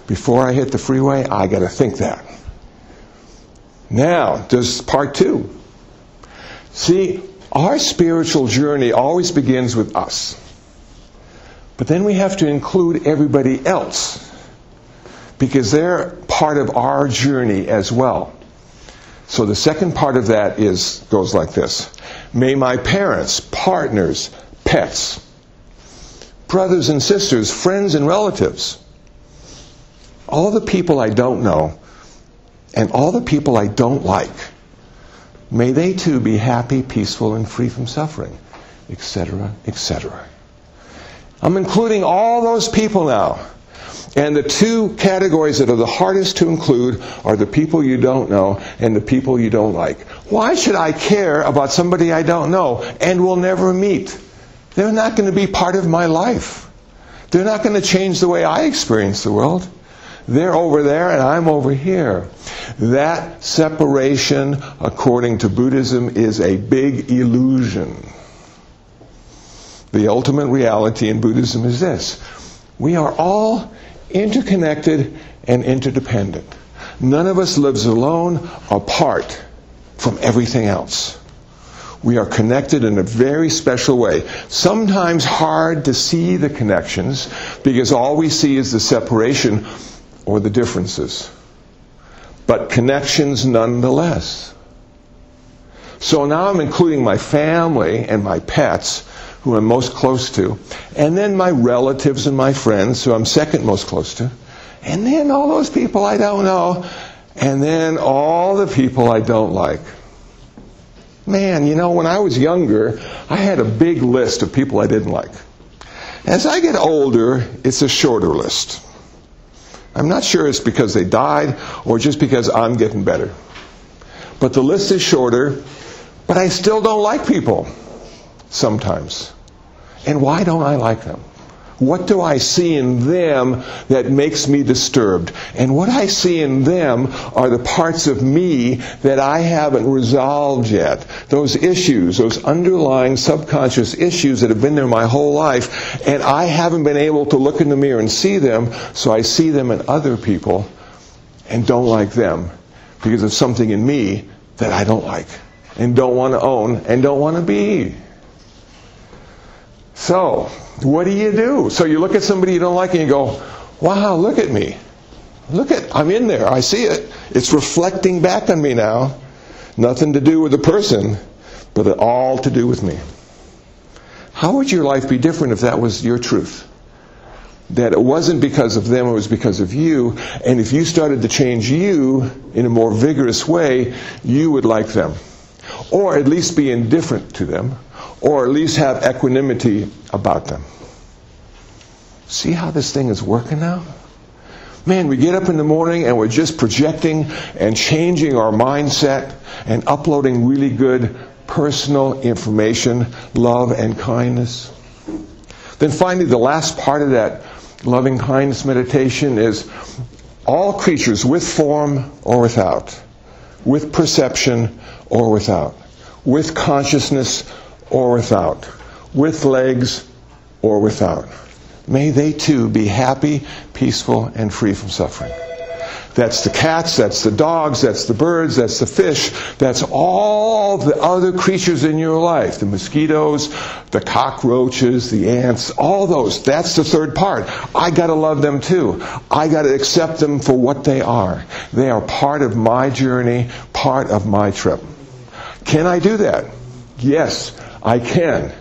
[0.08, 2.24] Before I hit the freeway, I got to think that.
[3.90, 5.50] Now, there's part two.
[6.72, 7.22] See,
[7.54, 10.40] our spiritual journey always begins with us.
[11.78, 14.32] But then we have to include everybody else
[15.38, 18.34] because they're part of our journey as well.
[19.28, 21.92] So the second part of that is goes like this.
[22.34, 24.30] May my parents, partners,
[24.66, 25.26] pets,
[26.48, 28.84] brothers and sisters, friends and relatives,
[30.28, 31.80] all the people I don't know
[32.74, 34.53] and all the people I don't like
[35.54, 38.36] May they too be happy, peaceful, and free from suffering,
[38.90, 40.26] etc., etc.
[41.44, 43.40] I'm including all those people now.
[44.16, 48.32] And the two categories that are the hardest to include are the people you don't
[48.32, 50.08] know and the people you don't like.
[50.30, 54.20] Why should I care about somebody I don't know and will never meet?
[54.74, 56.68] They're not going to be part of my life.
[57.30, 59.68] They're not going to change the way I experience the world.
[60.28, 62.30] They're over there and I'm over here.
[62.80, 67.96] That separation, according to Buddhism, is a big illusion.
[69.92, 72.24] The ultimate reality in Buddhism is this
[72.80, 73.72] we are all
[74.10, 76.56] interconnected and interdependent.
[77.00, 79.42] None of us lives alone, apart
[79.98, 81.20] from everything else.
[82.02, 84.28] We are connected in a very special way.
[84.50, 87.30] Sometimes hard to see the connections
[87.64, 89.66] because all we see is the separation
[90.26, 91.32] or the differences,
[92.48, 94.54] but connections nonetheless.
[96.00, 99.08] So now I'm including my family and my pets,
[99.42, 100.60] who I'm most close to,
[100.96, 104.32] and then my relatives and my friends, who I'm second most close to,
[104.82, 106.86] and then all those people I don't know,
[107.36, 109.82] and then all the people I don't like.
[111.26, 114.88] Man, you know, when I was younger, I had a big list of people I
[114.88, 115.32] didn't like.
[116.26, 118.82] As I get older, it's a shorter list.
[119.96, 123.34] I'm not sure it's because they died or just because I'm getting better.
[124.40, 125.64] But the list is shorter,
[126.28, 127.68] but I still don't like people
[128.50, 129.34] sometimes.
[130.06, 131.24] And why don't I like them?
[131.86, 135.32] What do I see in them that makes me disturbed?
[135.56, 140.70] And what I see in them are the parts of me that I haven't resolved
[140.70, 141.06] yet.
[141.30, 146.46] Those issues, those underlying subconscious issues that have been there my whole life, and I
[146.46, 149.72] haven't been able to look in the mirror and see them, so I see them
[149.72, 150.68] in other people.
[151.50, 152.50] and don't like them
[153.04, 155.28] because of something in me that I don't like
[155.78, 157.96] and don't want to own and don't want to be.
[159.96, 160.44] So,
[160.82, 161.70] what do you do?
[161.70, 163.42] So you look at somebody you don't like and you go,
[163.80, 164.78] wow, look at me.
[165.50, 166.48] Look at, I'm in there.
[166.48, 167.12] I see it.
[167.32, 169.16] It's reflecting back on me now.
[169.78, 171.18] Nothing to do with the person,
[171.74, 172.98] but all to do with me.
[174.34, 176.68] How would your life be different if that was your truth?
[177.72, 180.18] That it wasn't because of them, it was because of you.
[180.46, 184.88] And if you started to change you in a more vigorous way, you would like
[184.88, 185.14] them.
[185.92, 187.78] Or at least be indifferent to them.
[188.24, 190.64] Or at least have equanimity about them.
[192.26, 193.84] See how this thing is working now?
[194.86, 197.26] Man, we get up in the morning and we're just projecting
[197.60, 201.16] and changing our mindset and uploading really good
[201.48, 203.06] personal information,
[203.36, 204.72] love and kindness.
[205.80, 207.44] Then finally, the last part of that
[207.86, 209.70] loving kindness meditation is
[210.46, 213.00] all creatures with form or without,
[213.66, 215.76] with perception or without,
[216.26, 217.50] with consciousness
[217.94, 218.70] or without,
[219.14, 220.08] with legs
[220.62, 221.30] or without.
[221.88, 225.32] May they too be happy, peaceful, and free from suffering.
[226.16, 230.96] That's the cats, that's the dogs, that's the birds, that's the fish, that's all the
[231.02, 232.60] other creatures in your life.
[232.60, 233.50] The mosquitoes,
[233.90, 236.44] the cockroaches, the ants, all those.
[236.44, 237.46] That's the third part.
[237.76, 239.04] I gotta love them too.
[239.32, 241.44] I gotta accept them for what they are.
[241.74, 244.82] They are part of my journey, part of my trip.
[245.66, 246.46] Can I do that?
[247.00, 248.52] Yes, I can.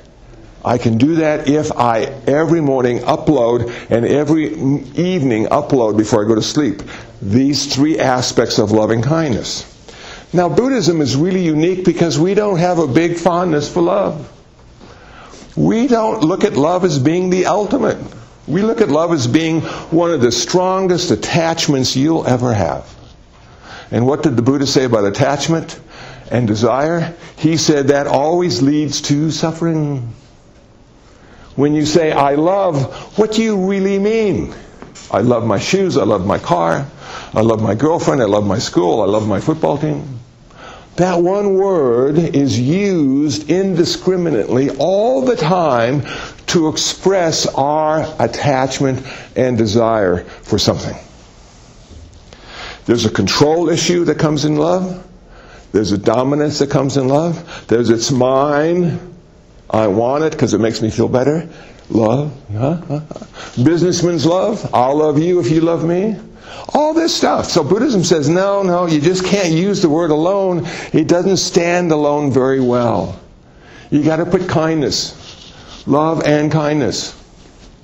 [0.64, 6.28] I can do that if I every morning upload and every evening upload before I
[6.28, 6.82] go to sleep
[7.20, 9.68] these three aspects of loving kindness.
[10.32, 14.28] Now, Buddhism is really unique because we don't have a big fondness for love.
[15.56, 17.98] We don't look at love as being the ultimate.
[18.48, 22.92] We look at love as being one of the strongest attachments you'll ever have.
[23.90, 25.78] And what did the Buddha say about attachment
[26.32, 27.14] and desire?
[27.36, 30.12] He said that always leads to suffering.
[31.54, 34.54] When you say, I love, what do you really mean?
[35.10, 36.88] I love my shoes, I love my car,
[37.34, 40.20] I love my girlfriend, I love my school, I love my football team.
[40.96, 46.02] That one word is used indiscriminately all the time
[46.48, 50.96] to express our attachment and desire for something.
[52.86, 55.06] There's a control issue that comes in love.
[55.72, 57.66] There's a dominance that comes in love.
[57.66, 58.98] There's it's mine.
[59.70, 61.48] I want it because it makes me feel better.
[61.88, 62.32] Love.
[62.52, 63.00] Huh?
[63.62, 64.72] Businessman's love.
[64.74, 66.16] I'll love you if you love me.
[66.74, 67.46] All this stuff.
[67.46, 70.66] So Buddhism says, no, no, you just can't use the word alone.
[70.92, 73.18] It doesn't stand alone very well.
[73.90, 77.18] You got to put kindness, love and kindness.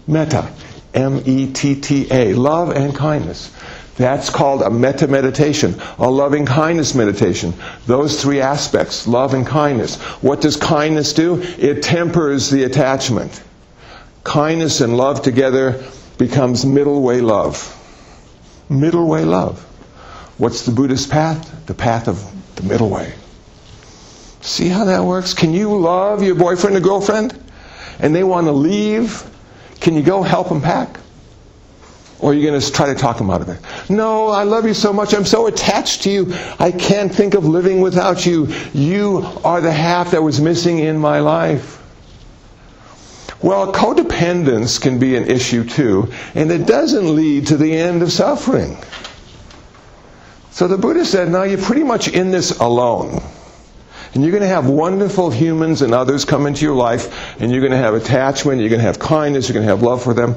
[0.06, 0.50] Metta.
[0.94, 2.32] M E T T A.
[2.32, 3.52] Love and kindness.
[3.98, 7.52] That's called a metta meditation, a loving kindness meditation.
[7.86, 9.96] Those three aspects, love and kindness.
[10.22, 11.42] What does kindness do?
[11.58, 13.42] It tempers the attachment.
[14.22, 15.84] Kindness and love together
[16.16, 17.74] becomes middle way love.
[18.70, 19.60] Middle way love.
[20.38, 21.66] What's the Buddhist path?
[21.66, 23.14] The path of the middle way.
[24.42, 25.34] See how that works?
[25.34, 27.36] Can you love your boyfriend or girlfriend
[27.98, 29.28] and they want to leave?
[29.80, 31.00] Can you go help them pack?
[32.20, 33.60] Or are you going to try to talk him out of it?
[33.88, 35.14] No, I love you so much.
[35.14, 36.34] I'm so attached to you.
[36.58, 38.48] I can't think of living without you.
[38.72, 41.76] You are the half that was missing in my life.
[43.40, 48.10] Well, codependence can be an issue too, and it doesn't lead to the end of
[48.10, 48.76] suffering.
[50.50, 53.22] So the Buddha said, now you're pretty much in this alone.
[54.12, 57.60] And you're going to have wonderful humans and others come into your life, and you're
[57.60, 60.14] going to have attachment, you're going to have kindness, you're going to have love for
[60.14, 60.34] them.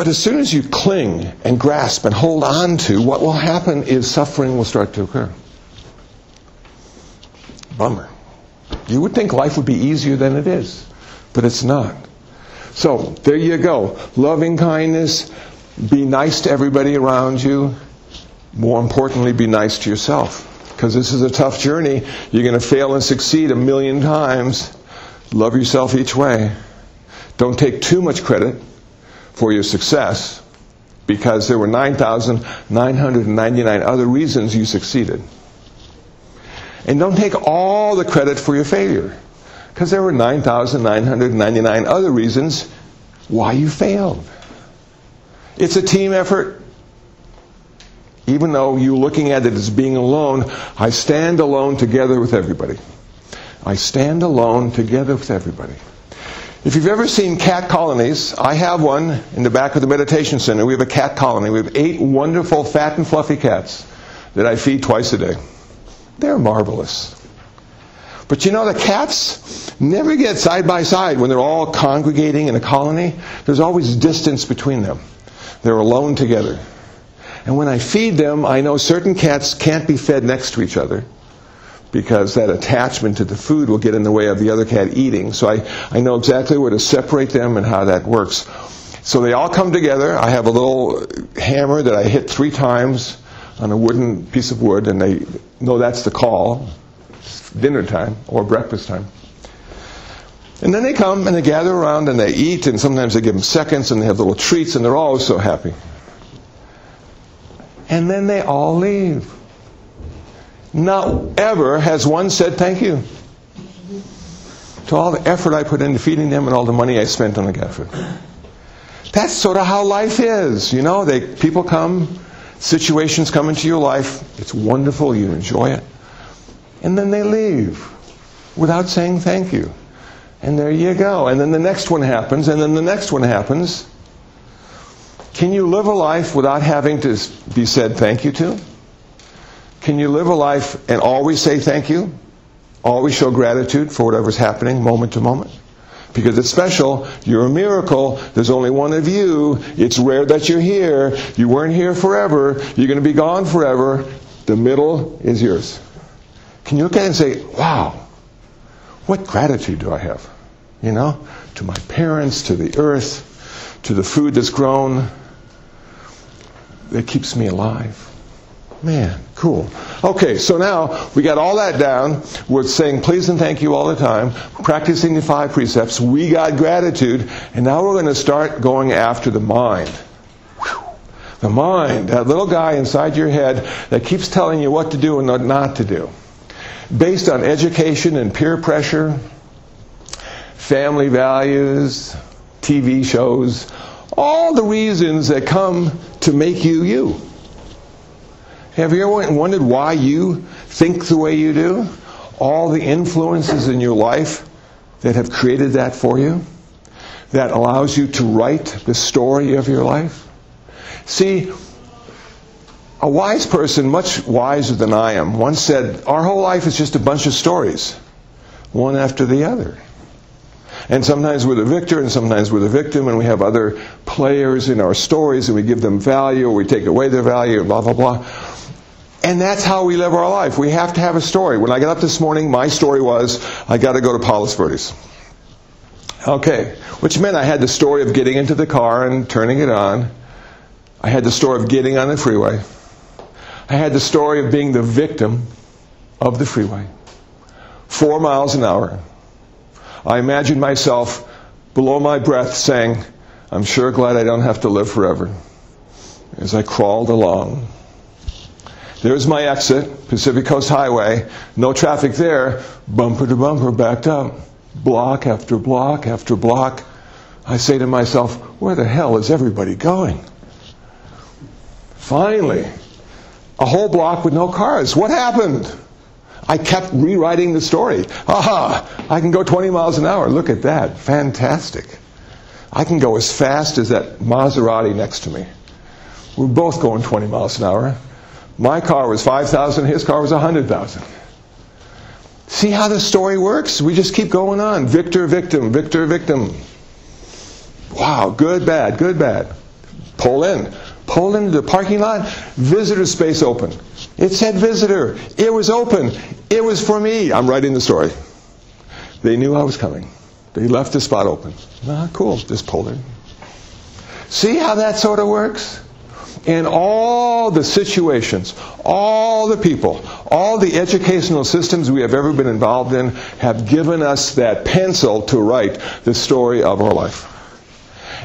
[0.00, 3.82] But as soon as you cling and grasp and hold on to, what will happen
[3.82, 5.30] is suffering will start to occur.
[7.76, 8.08] Bummer.
[8.86, 10.86] You would think life would be easier than it is,
[11.34, 11.94] but it's not.
[12.70, 13.98] So, there you go.
[14.16, 15.30] Loving kindness,
[15.90, 17.74] be nice to everybody around you.
[18.54, 20.72] More importantly, be nice to yourself.
[20.74, 22.06] Because this is a tough journey.
[22.30, 24.74] You're going to fail and succeed a million times.
[25.34, 26.56] Love yourself each way.
[27.36, 28.62] Don't take too much credit
[29.32, 30.42] for your success
[31.06, 35.22] because there were 9,999 other reasons you succeeded.
[36.86, 39.16] And don't take all the credit for your failure
[39.74, 42.70] because there were 9,999 other reasons
[43.28, 44.24] why you failed.
[45.56, 46.62] It's a team effort.
[48.26, 50.44] Even though you're looking at it as being alone,
[50.78, 52.78] I stand alone together with everybody.
[53.64, 55.74] I stand alone together with everybody.
[56.62, 60.38] If you've ever seen cat colonies, I have one in the back of the meditation
[60.38, 60.66] center.
[60.66, 61.48] We have a cat colony.
[61.48, 63.86] We have eight wonderful, fat and fluffy cats
[64.34, 65.36] that I feed twice a day.
[66.18, 67.16] They're marvelous.
[68.28, 72.54] But you know, the cats never get side by side when they're all congregating in
[72.54, 73.14] a colony.
[73.46, 75.00] There's always distance between them.
[75.62, 76.60] They're alone together.
[77.46, 80.76] And when I feed them, I know certain cats can't be fed next to each
[80.76, 81.06] other
[81.92, 84.96] because that attachment to the food will get in the way of the other cat
[84.96, 85.32] eating.
[85.32, 88.48] So I, I know exactly where to separate them and how that works.
[89.02, 90.16] So they all come together.
[90.16, 93.20] I have a little hammer that I hit three times
[93.58, 95.26] on a wooden piece of wood, and they
[95.60, 96.68] know that's the call.
[97.58, 99.06] Dinner time or breakfast time.
[100.62, 103.34] And then they come and they gather around and they eat, and sometimes they give
[103.34, 105.72] them seconds and they have little treats, and they're all so happy.
[107.88, 109.32] And then they all leave.
[110.72, 113.02] Not ever has one said thank you
[114.86, 117.38] to all the effort I put into feeding them and all the money I spent
[117.38, 117.88] on the cat food.
[119.12, 120.72] That's sort of how life is.
[120.72, 122.18] You know, they, people come,
[122.58, 124.38] situations come into your life.
[124.38, 125.14] It's wonderful.
[125.14, 125.82] You enjoy it.
[126.82, 127.88] And then they leave
[128.56, 129.72] without saying thank you.
[130.42, 131.28] And there you go.
[131.28, 133.88] And then the next one happens, and then the next one happens.
[135.34, 137.16] Can you live a life without having to
[137.54, 138.60] be said thank you to?
[139.80, 142.12] Can you live a life and always say thank you?
[142.82, 145.50] Always show gratitude for whatever's happening moment to moment?
[146.12, 147.06] Because it's special.
[147.24, 148.16] You're a miracle.
[148.34, 149.58] There's only one of you.
[149.76, 151.16] It's rare that you're here.
[151.36, 152.60] You weren't here forever.
[152.76, 154.10] You're going to be gone forever.
[154.46, 155.80] The middle is yours.
[156.64, 157.90] Can you look at it and say, wow,
[159.06, 160.28] what gratitude do I have?
[160.82, 161.26] You know,
[161.56, 165.08] to my parents, to the earth, to the food that's grown
[166.90, 168.09] that keeps me alive.
[168.82, 169.68] Man, cool.
[170.02, 172.22] Okay, so now we got all that down.
[172.48, 174.32] We're saying please and thank you all the time,
[174.64, 176.00] practicing the five precepts.
[176.00, 179.90] We got gratitude, and now we're going to start going after the mind.
[179.90, 180.82] Whew.
[181.40, 185.18] The mind, that little guy inside your head that keeps telling you what to do
[185.18, 186.08] and what not to do.
[186.96, 189.18] Based on education and peer pressure,
[190.54, 192.16] family values,
[192.62, 193.70] TV shows,
[194.16, 197.29] all the reasons that come to make you you.
[198.80, 200.36] Have you ever wondered why you
[200.68, 201.86] think the way you do?
[202.38, 204.48] All the influences in your life
[205.02, 206.42] that have created that for you?
[207.32, 210.26] That allows you to write the story of your life?
[211.04, 211.52] See,
[213.02, 216.96] a wise person, much wiser than I am, once said, Our whole life is just
[216.96, 217.92] a bunch of stories,
[218.72, 219.76] one after the other.
[220.90, 224.68] And sometimes we're the victor and sometimes we're the victim, and we have other players
[224.68, 227.80] in our stories, and we give them value or we take away their value, blah,
[227.80, 228.26] blah, blah.
[229.22, 230.58] And that's how we live our life.
[230.58, 231.58] We have to have a story.
[231.58, 234.56] When I got up this morning, my story was I got to go to Palos
[234.56, 234.92] Verdes.
[236.26, 239.70] Okay, which meant I had the story of getting into the car and turning it
[239.70, 240.10] on.
[241.00, 242.60] I had the story of getting on the freeway.
[243.68, 245.46] I had the story of being the victim
[246.20, 246.86] of the freeway.
[247.86, 248.98] Four miles an hour.
[250.04, 251.28] I imagined myself
[251.74, 253.04] below my breath saying,
[253.50, 255.34] I'm sure glad I don't have to live forever.
[256.38, 257.68] As I crawled along.
[259.02, 261.28] There's my exit, Pacific Coast Highway.
[261.56, 262.62] No traffic there.
[262.86, 264.34] Bumper to bumper, backed up.
[264.74, 266.84] Block after block after block.
[267.46, 270.24] I say to myself, where the hell is everybody going?
[271.96, 272.66] Finally,
[273.58, 274.94] a whole block with no cars.
[274.94, 275.74] What happened?
[276.48, 278.04] I kept rewriting the story.
[278.26, 279.06] Aha!
[279.08, 280.28] I can go 20 miles an hour.
[280.28, 280.98] Look at that.
[280.98, 281.98] Fantastic.
[282.72, 285.46] I can go as fast as that Maserati next to me.
[286.36, 287.96] We're both going 20 miles an hour.
[288.58, 291.02] My car was 5,000, his car was 100,000.
[292.46, 293.80] See how the story works?
[293.80, 294.86] We just keep going on.
[294.86, 296.54] Victor, victim, victor, victim.
[297.94, 299.54] Wow, good, bad, good, bad.
[300.18, 300.72] Pull in.
[301.06, 302.28] Pull into the parking lot.
[302.56, 303.72] Visitor space open.
[304.20, 305.16] It said visitor.
[305.36, 306.12] It was open.
[306.50, 307.32] It was for me.
[307.32, 308.10] I'm writing the story.
[309.22, 310.08] They knew I was coming.
[310.54, 311.54] They left the spot open.
[311.88, 312.36] Ah, cool.
[312.36, 313.02] Just pulled in.
[314.28, 315.80] See how that sort of works?
[316.46, 318.54] in all the situations,
[318.84, 324.02] all the people, all the educational systems we have ever been involved in have given
[324.02, 327.26] us that pencil to write the story of our life.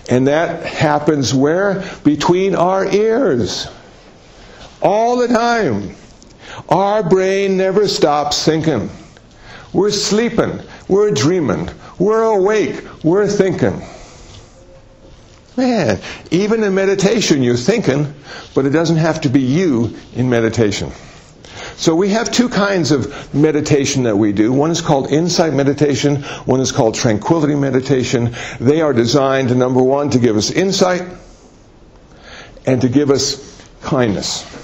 [0.09, 1.83] And that happens where?
[2.03, 3.67] Between our ears.
[4.85, 5.95] All the time.
[6.69, 8.91] Our brain never stops thinking.
[9.73, 10.61] We're sleeping.
[10.87, 11.71] We're dreaming.
[11.97, 12.85] We're awake.
[13.03, 13.81] We're thinking.
[15.57, 18.13] Man, even in meditation, you're thinking,
[18.53, 20.91] but it doesn't have to be you in meditation.
[21.77, 24.53] So we have two kinds of meditation that we do.
[24.53, 28.35] One is called insight meditation, one is called tranquility meditation.
[28.59, 31.01] They are designed, number one, to give us insight
[32.67, 34.54] and to give us kindness.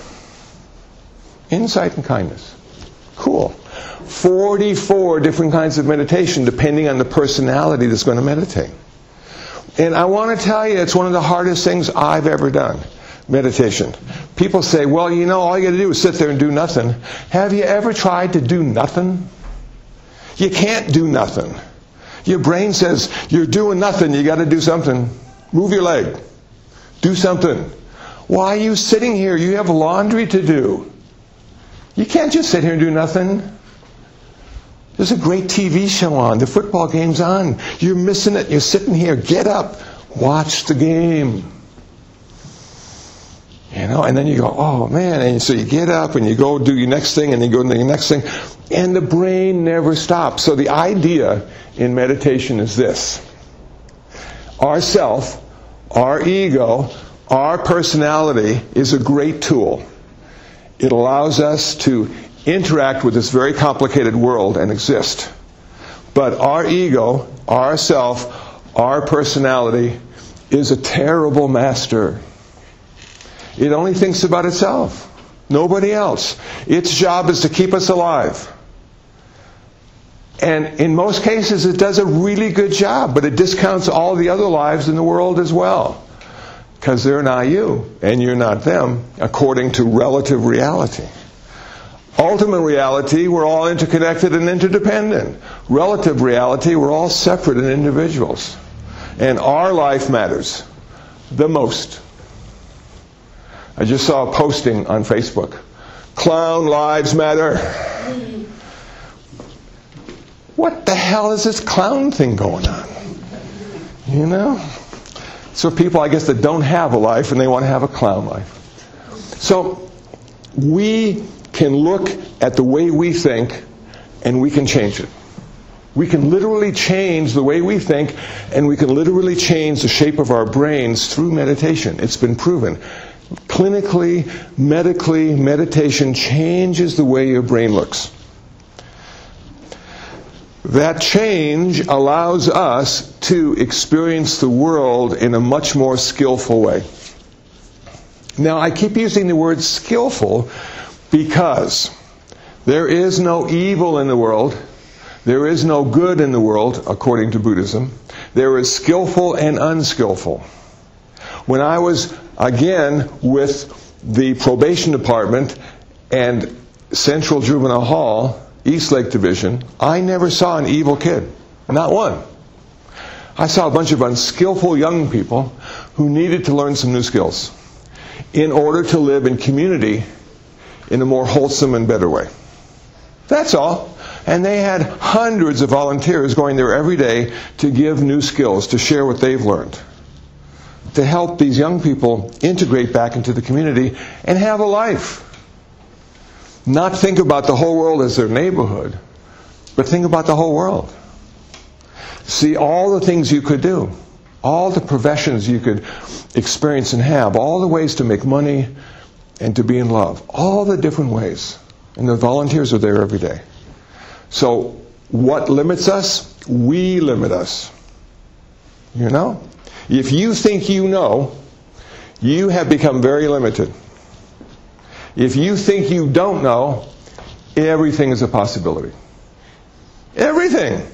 [1.51, 2.55] Insight and kindness.
[3.15, 3.49] Cool.
[3.49, 8.71] 44 different kinds of meditation depending on the personality that's going to meditate.
[9.77, 12.79] And I want to tell you, it's one of the hardest things I've ever done
[13.27, 13.93] meditation.
[14.35, 16.51] People say, well, you know, all you got to do is sit there and do
[16.51, 16.93] nothing.
[17.29, 19.29] Have you ever tried to do nothing?
[20.35, 21.55] You can't do nothing.
[22.25, 25.09] Your brain says, you're doing nothing, you got to do something.
[25.53, 26.17] Move your leg.
[27.01, 27.63] Do something.
[28.27, 29.35] Why are you sitting here?
[29.35, 30.91] You have laundry to do.
[32.01, 33.43] You can't just sit here and do nothing.
[34.97, 36.39] There's a great TV show on.
[36.39, 37.59] The football game's on.
[37.77, 38.49] You're missing it.
[38.49, 39.15] You're sitting here.
[39.15, 39.79] Get up.
[40.15, 41.43] Watch the game.
[43.75, 46.33] You know, and then you go, oh man, and so you get up and you
[46.33, 48.23] go do your next thing and you go to the next thing,
[48.71, 50.41] and the brain never stops.
[50.41, 51.47] So the idea
[51.77, 53.23] in meditation is this
[54.59, 55.39] our self,
[55.91, 56.89] our ego,
[57.29, 59.85] our personality is a great tool.
[60.82, 62.09] It allows us to
[62.47, 65.32] interact with this very complicated world and exist.
[66.15, 69.99] But our ego, our self, our personality
[70.49, 72.19] is a terrible master.
[73.59, 75.07] It only thinks about itself,
[75.49, 76.39] nobody else.
[76.65, 78.51] Its job is to keep us alive.
[80.41, 84.29] And in most cases, it does a really good job, but it discounts all the
[84.29, 86.03] other lives in the world as well.
[86.82, 91.07] Because they're not you, and you're not them, according to relative reality.
[92.17, 95.39] Ultimate reality, we're all interconnected and interdependent.
[95.69, 98.57] Relative reality, we're all separate and individuals.
[99.19, 100.63] And our life matters
[101.32, 102.01] the most.
[103.77, 105.61] I just saw a posting on Facebook.
[106.15, 107.57] Clown lives matter.
[110.55, 112.89] What the hell is this clown thing going on?
[114.07, 114.67] You know?
[115.53, 117.87] So people, I guess, that don't have a life and they want to have a
[117.87, 118.57] clown life.
[119.39, 119.89] So
[120.55, 122.09] we can look
[122.41, 123.63] at the way we think
[124.23, 125.09] and we can change it.
[125.93, 128.15] We can literally change the way we think
[128.53, 131.99] and we can literally change the shape of our brains through meditation.
[131.99, 132.77] It's been proven.
[133.47, 138.11] Clinically, medically, meditation changes the way your brain looks.
[140.64, 146.84] That change allows us to experience the world in a much more skillful way.
[148.38, 150.49] Now, I keep using the word skillful
[151.09, 151.89] because
[152.66, 154.57] there is no evil in the world.
[155.26, 157.91] There is no good in the world, according to Buddhism.
[158.34, 160.39] There is skillful and unskillful.
[161.45, 165.57] When I was, again, with the probation department
[166.12, 166.55] and
[166.91, 171.32] Central Juvenile Hall, East Lake Division, I never saw an evil kid.
[171.68, 172.22] Not one.
[173.38, 175.53] I saw a bunch of unskillful young people
[175.95, 177.51] who needed to learn some new skills
[178.34, 180.03] in order to live in community
[180.89, 182.28] in a more wholesome and better way.
[183.28, 183.97] That's all.
[184.28, 188.78] And they had hundreds of volunteers going there every day to give new skills, to
[188.78, 189.80] share what they've learned,
[190.95, 195.30] to help these young people integrate back into the community and have a life.
[196.66, 198.97] Not think about the whole world as their neighborhood,
[199.76, 200.93] but think about the whole world.
[202.24, 203.91] See all the things you could do,
[204.43, 205.84] all the professions you could
[206.36, 208.68] experience and have, all the ways to make money,
[209.39, 210.24] and to be in love.
[210.30, 211.57] All the different ways.
[211.97, 213.41] And the volunteers are there every day.
[214.30, 216.34] So, what limits us?
[216.47, 217.72] We limit us.
[218.95, 219.43] You know?
[219.89, 221.36] If you think you know,
[222.22, 223.74] you have become very limited.
[225.16, 226.88] If you think you don't know,
[227.55, 228.93] everything is a possibility.
[230.16, 230.88] Everything.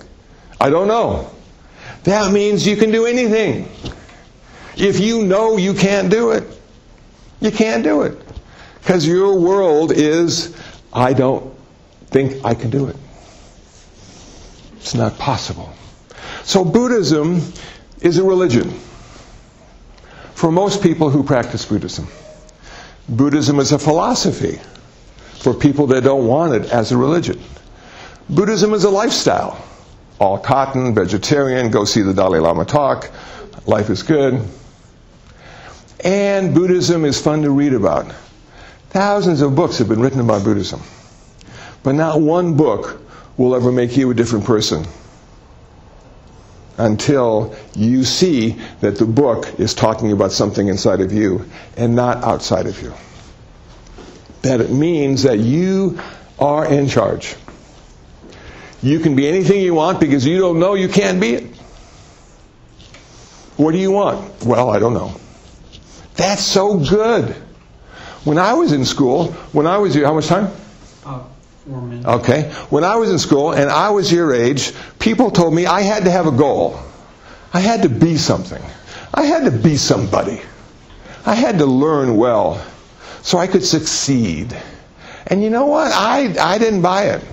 [0.59, 1.29] I don't know.
[2.03, 3.69] That means you can do anything.
[4.75, 6.43] If you know you can't do it,
[7.39, 8.17] you can't do it.
[8.79, 10.55] Because your world is,
[10.93, 11.53] I don't
[12.07, 12.95] think I can do it.
[14.77, 15.69] It's not possible.
[16.43, 17.41] So Buddhism
[17.99, 18.71] is a religion
[20.33, 22.07] for most people who practice Buddhism.
[23.09, 24.59] Buddhism is a philosophy
[25.39, 27.41] for people that don't want it as a religion.
[28.29, 29.63] Buddhism is a lifestyle.
[30.19, 33.11] All cotton, vegetarian, go see the Dalai Lama talk,
[33.65, 34.45] life is good.
[36.03, 38.13] And Buddhism is fun to read about.
[38.89, 40.81] Thousands of books have been written about Buddhism.
[41.83, 43.01] But not one book
[43.37, 44.85] will ever make you a different person
[46.77, 51.43] until you see that the book is talking about something inside of you
[51.75, 52.93] and not outside of you.
[54.43, 55.99] that it means that you
[56.39, 57.35] are in charge.
[58.83, 61.43] You can be anything you want because you don't know you can't be it.
[63.57, 64.45] What do you want?
[64.45, 65.15] Well, I don't know.
[66.15, 67.35] That's so good.
[68.23, 70.51] When I was in school, when I was how much time?
[71.03, 71.23] Uh.
[72.05, 72.43] Okay.
[72.69, 76.05] When I was in school and I was your age, people told me I had
[76.05, 76.79] to have a goal.
[77.53, 78.61] I had to be something.
[79.13, 80.41] I had to be somebody.
[81.25, 82.63] I had to learn well
[83.21, 84.55] so I could succeed.
[85.27, 85.91] And you know what?
[85.91, 87.23] I, I didn't buy it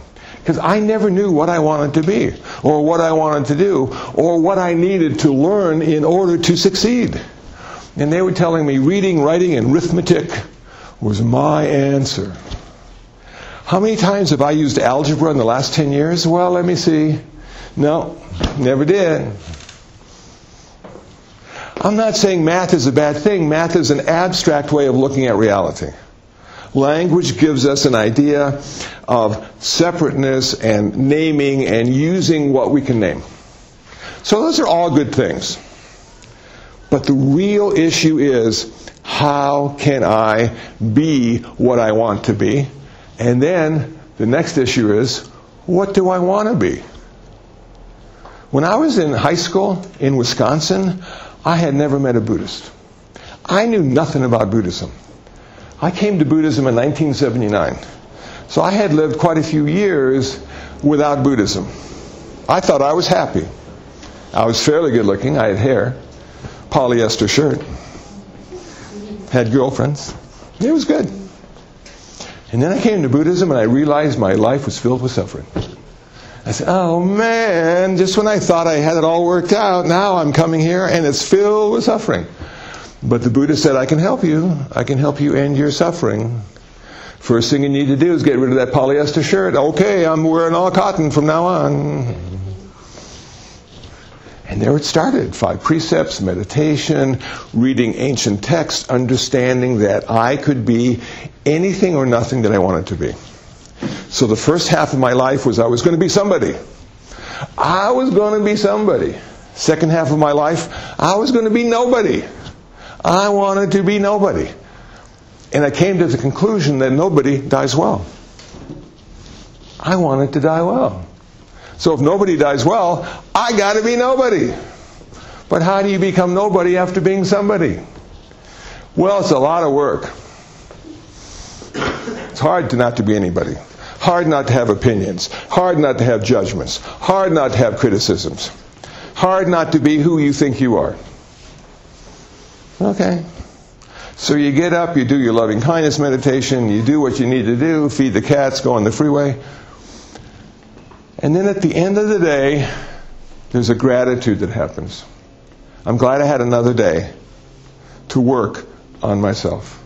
[0.41, 3.97] because I never knew what I wanted to be or what I wanted to do
[4.14, 7.20] or what I needed to learn in order to succeed.
[7.97, 10.28] And they were telling me reading, writing, and arithmetic
[11.01, 12.37] was my answer.
[13.74, 16.28] How many times have I used algebra in the last 10 years?
[16.28, 17.18] Well, let me see.
[17.74, 18.16] No,
[18.56, 19.28] never did.
[21.80, 23.48] I'm not saying math is a bad thing.
[23.48, 25.88] Math is an abstract way of looking at reality.
[26.72, 28.62] Language gives us an idea
[29.08, 33.22] of separateness and naming and using what we can name.
[34.22, 35.58] So those are all good things.
[36.90, 42.68] But the real issue is how can I be what I want to be?
[43.18, 45.26] And then the next issue is
[45.66, 46.82] what do I want to be?
[48.50, 51.02] When I was in high school in Wisconsin,
[51.44, 52.70] I had never met a Buddhist.
[53.44, 54.92] I knew nothing about Buddhism.
[55.82, 57.76] I came to Buddhism in 1979.
[58.48, 60.38] So I had lived quite a few years
[60.82, 61.66] without Buddhism.
[62.48, 63.46] I thought I was happy.
[64.32, 65.38] I was fairly good looking.
[65.38, 65.96] I had hair,
[66.70, 67.60] polyester shirt,
[69.30, 70.14] had girlfriends.
[70.60, 71.23] It was good.
[72.55, 75.44] And then I came to Buddhism and I realized my life was filled with suffering.
[76.46, 80.18] I said, oh man, just when I thought I had it all worked out, now
[80.18, 82.28] I'm coming here and it's filled with suffering.
[83.02, 84.57] But the Buddha said, I can help you.
[84.70, 86.42] I can help you end your suffering.
[87.18, 89.57] First thing you need to do is get rid of that polyester shirt.
[89.57, 92.34] Okay, I'm wearing all cotton from now on.
[94.47, 95.34] And there it started.
[95.34, 97.20] Five precepts, meditation,
[97.55, 101.01] reading ancient texts, understanding that I could be
[101.47, 103.12] anything or nothing that I wanted to be.
[104.09, 106.55] So the first half of my life was I was going to be somebody.
[107.57, 109.16] I was going to be somebody.
[109.55, 112.24] Second half of my life, I was going to be nobody.
[113.05, 114.51] I wanted to be nobody.
[115.53, 118.05] And I came to the conclusion that nobody dies well.
[119.78, 121.07] I wanted to die well.
[121.78, 124.54] So if nobody dies well, I got to be nobody.
[125.48, 127.80] But how do you become nobody after being somebody?
[128.96, 130.10] Well, it's a lot of work.
[132.30, 133.54] It's hard to not to be anybody.
[133.98, 135.32] Hard not to have opinions.
[135.32, 136.78] Hard not to have judgments.
[136.78, 138.50] Hard not to have criticisms.
[139.14, 140.96] Hard not to be who you think you are.
[142.80, 143.24] Okay.
[144.16, 147.46] So you get up, you do your loving kindness meditation, you do what you need
[147.46, 149.40] to do, feed the cats, go on the freeway.
[151.24, 152.70] And then at the end of the day,
[153.50, 155.06] there's a gratitude that happens.
[155.86, 157.14] I'm glad I had another day
[158.08, 158.66] to work
[159.02, 159.82] on myself.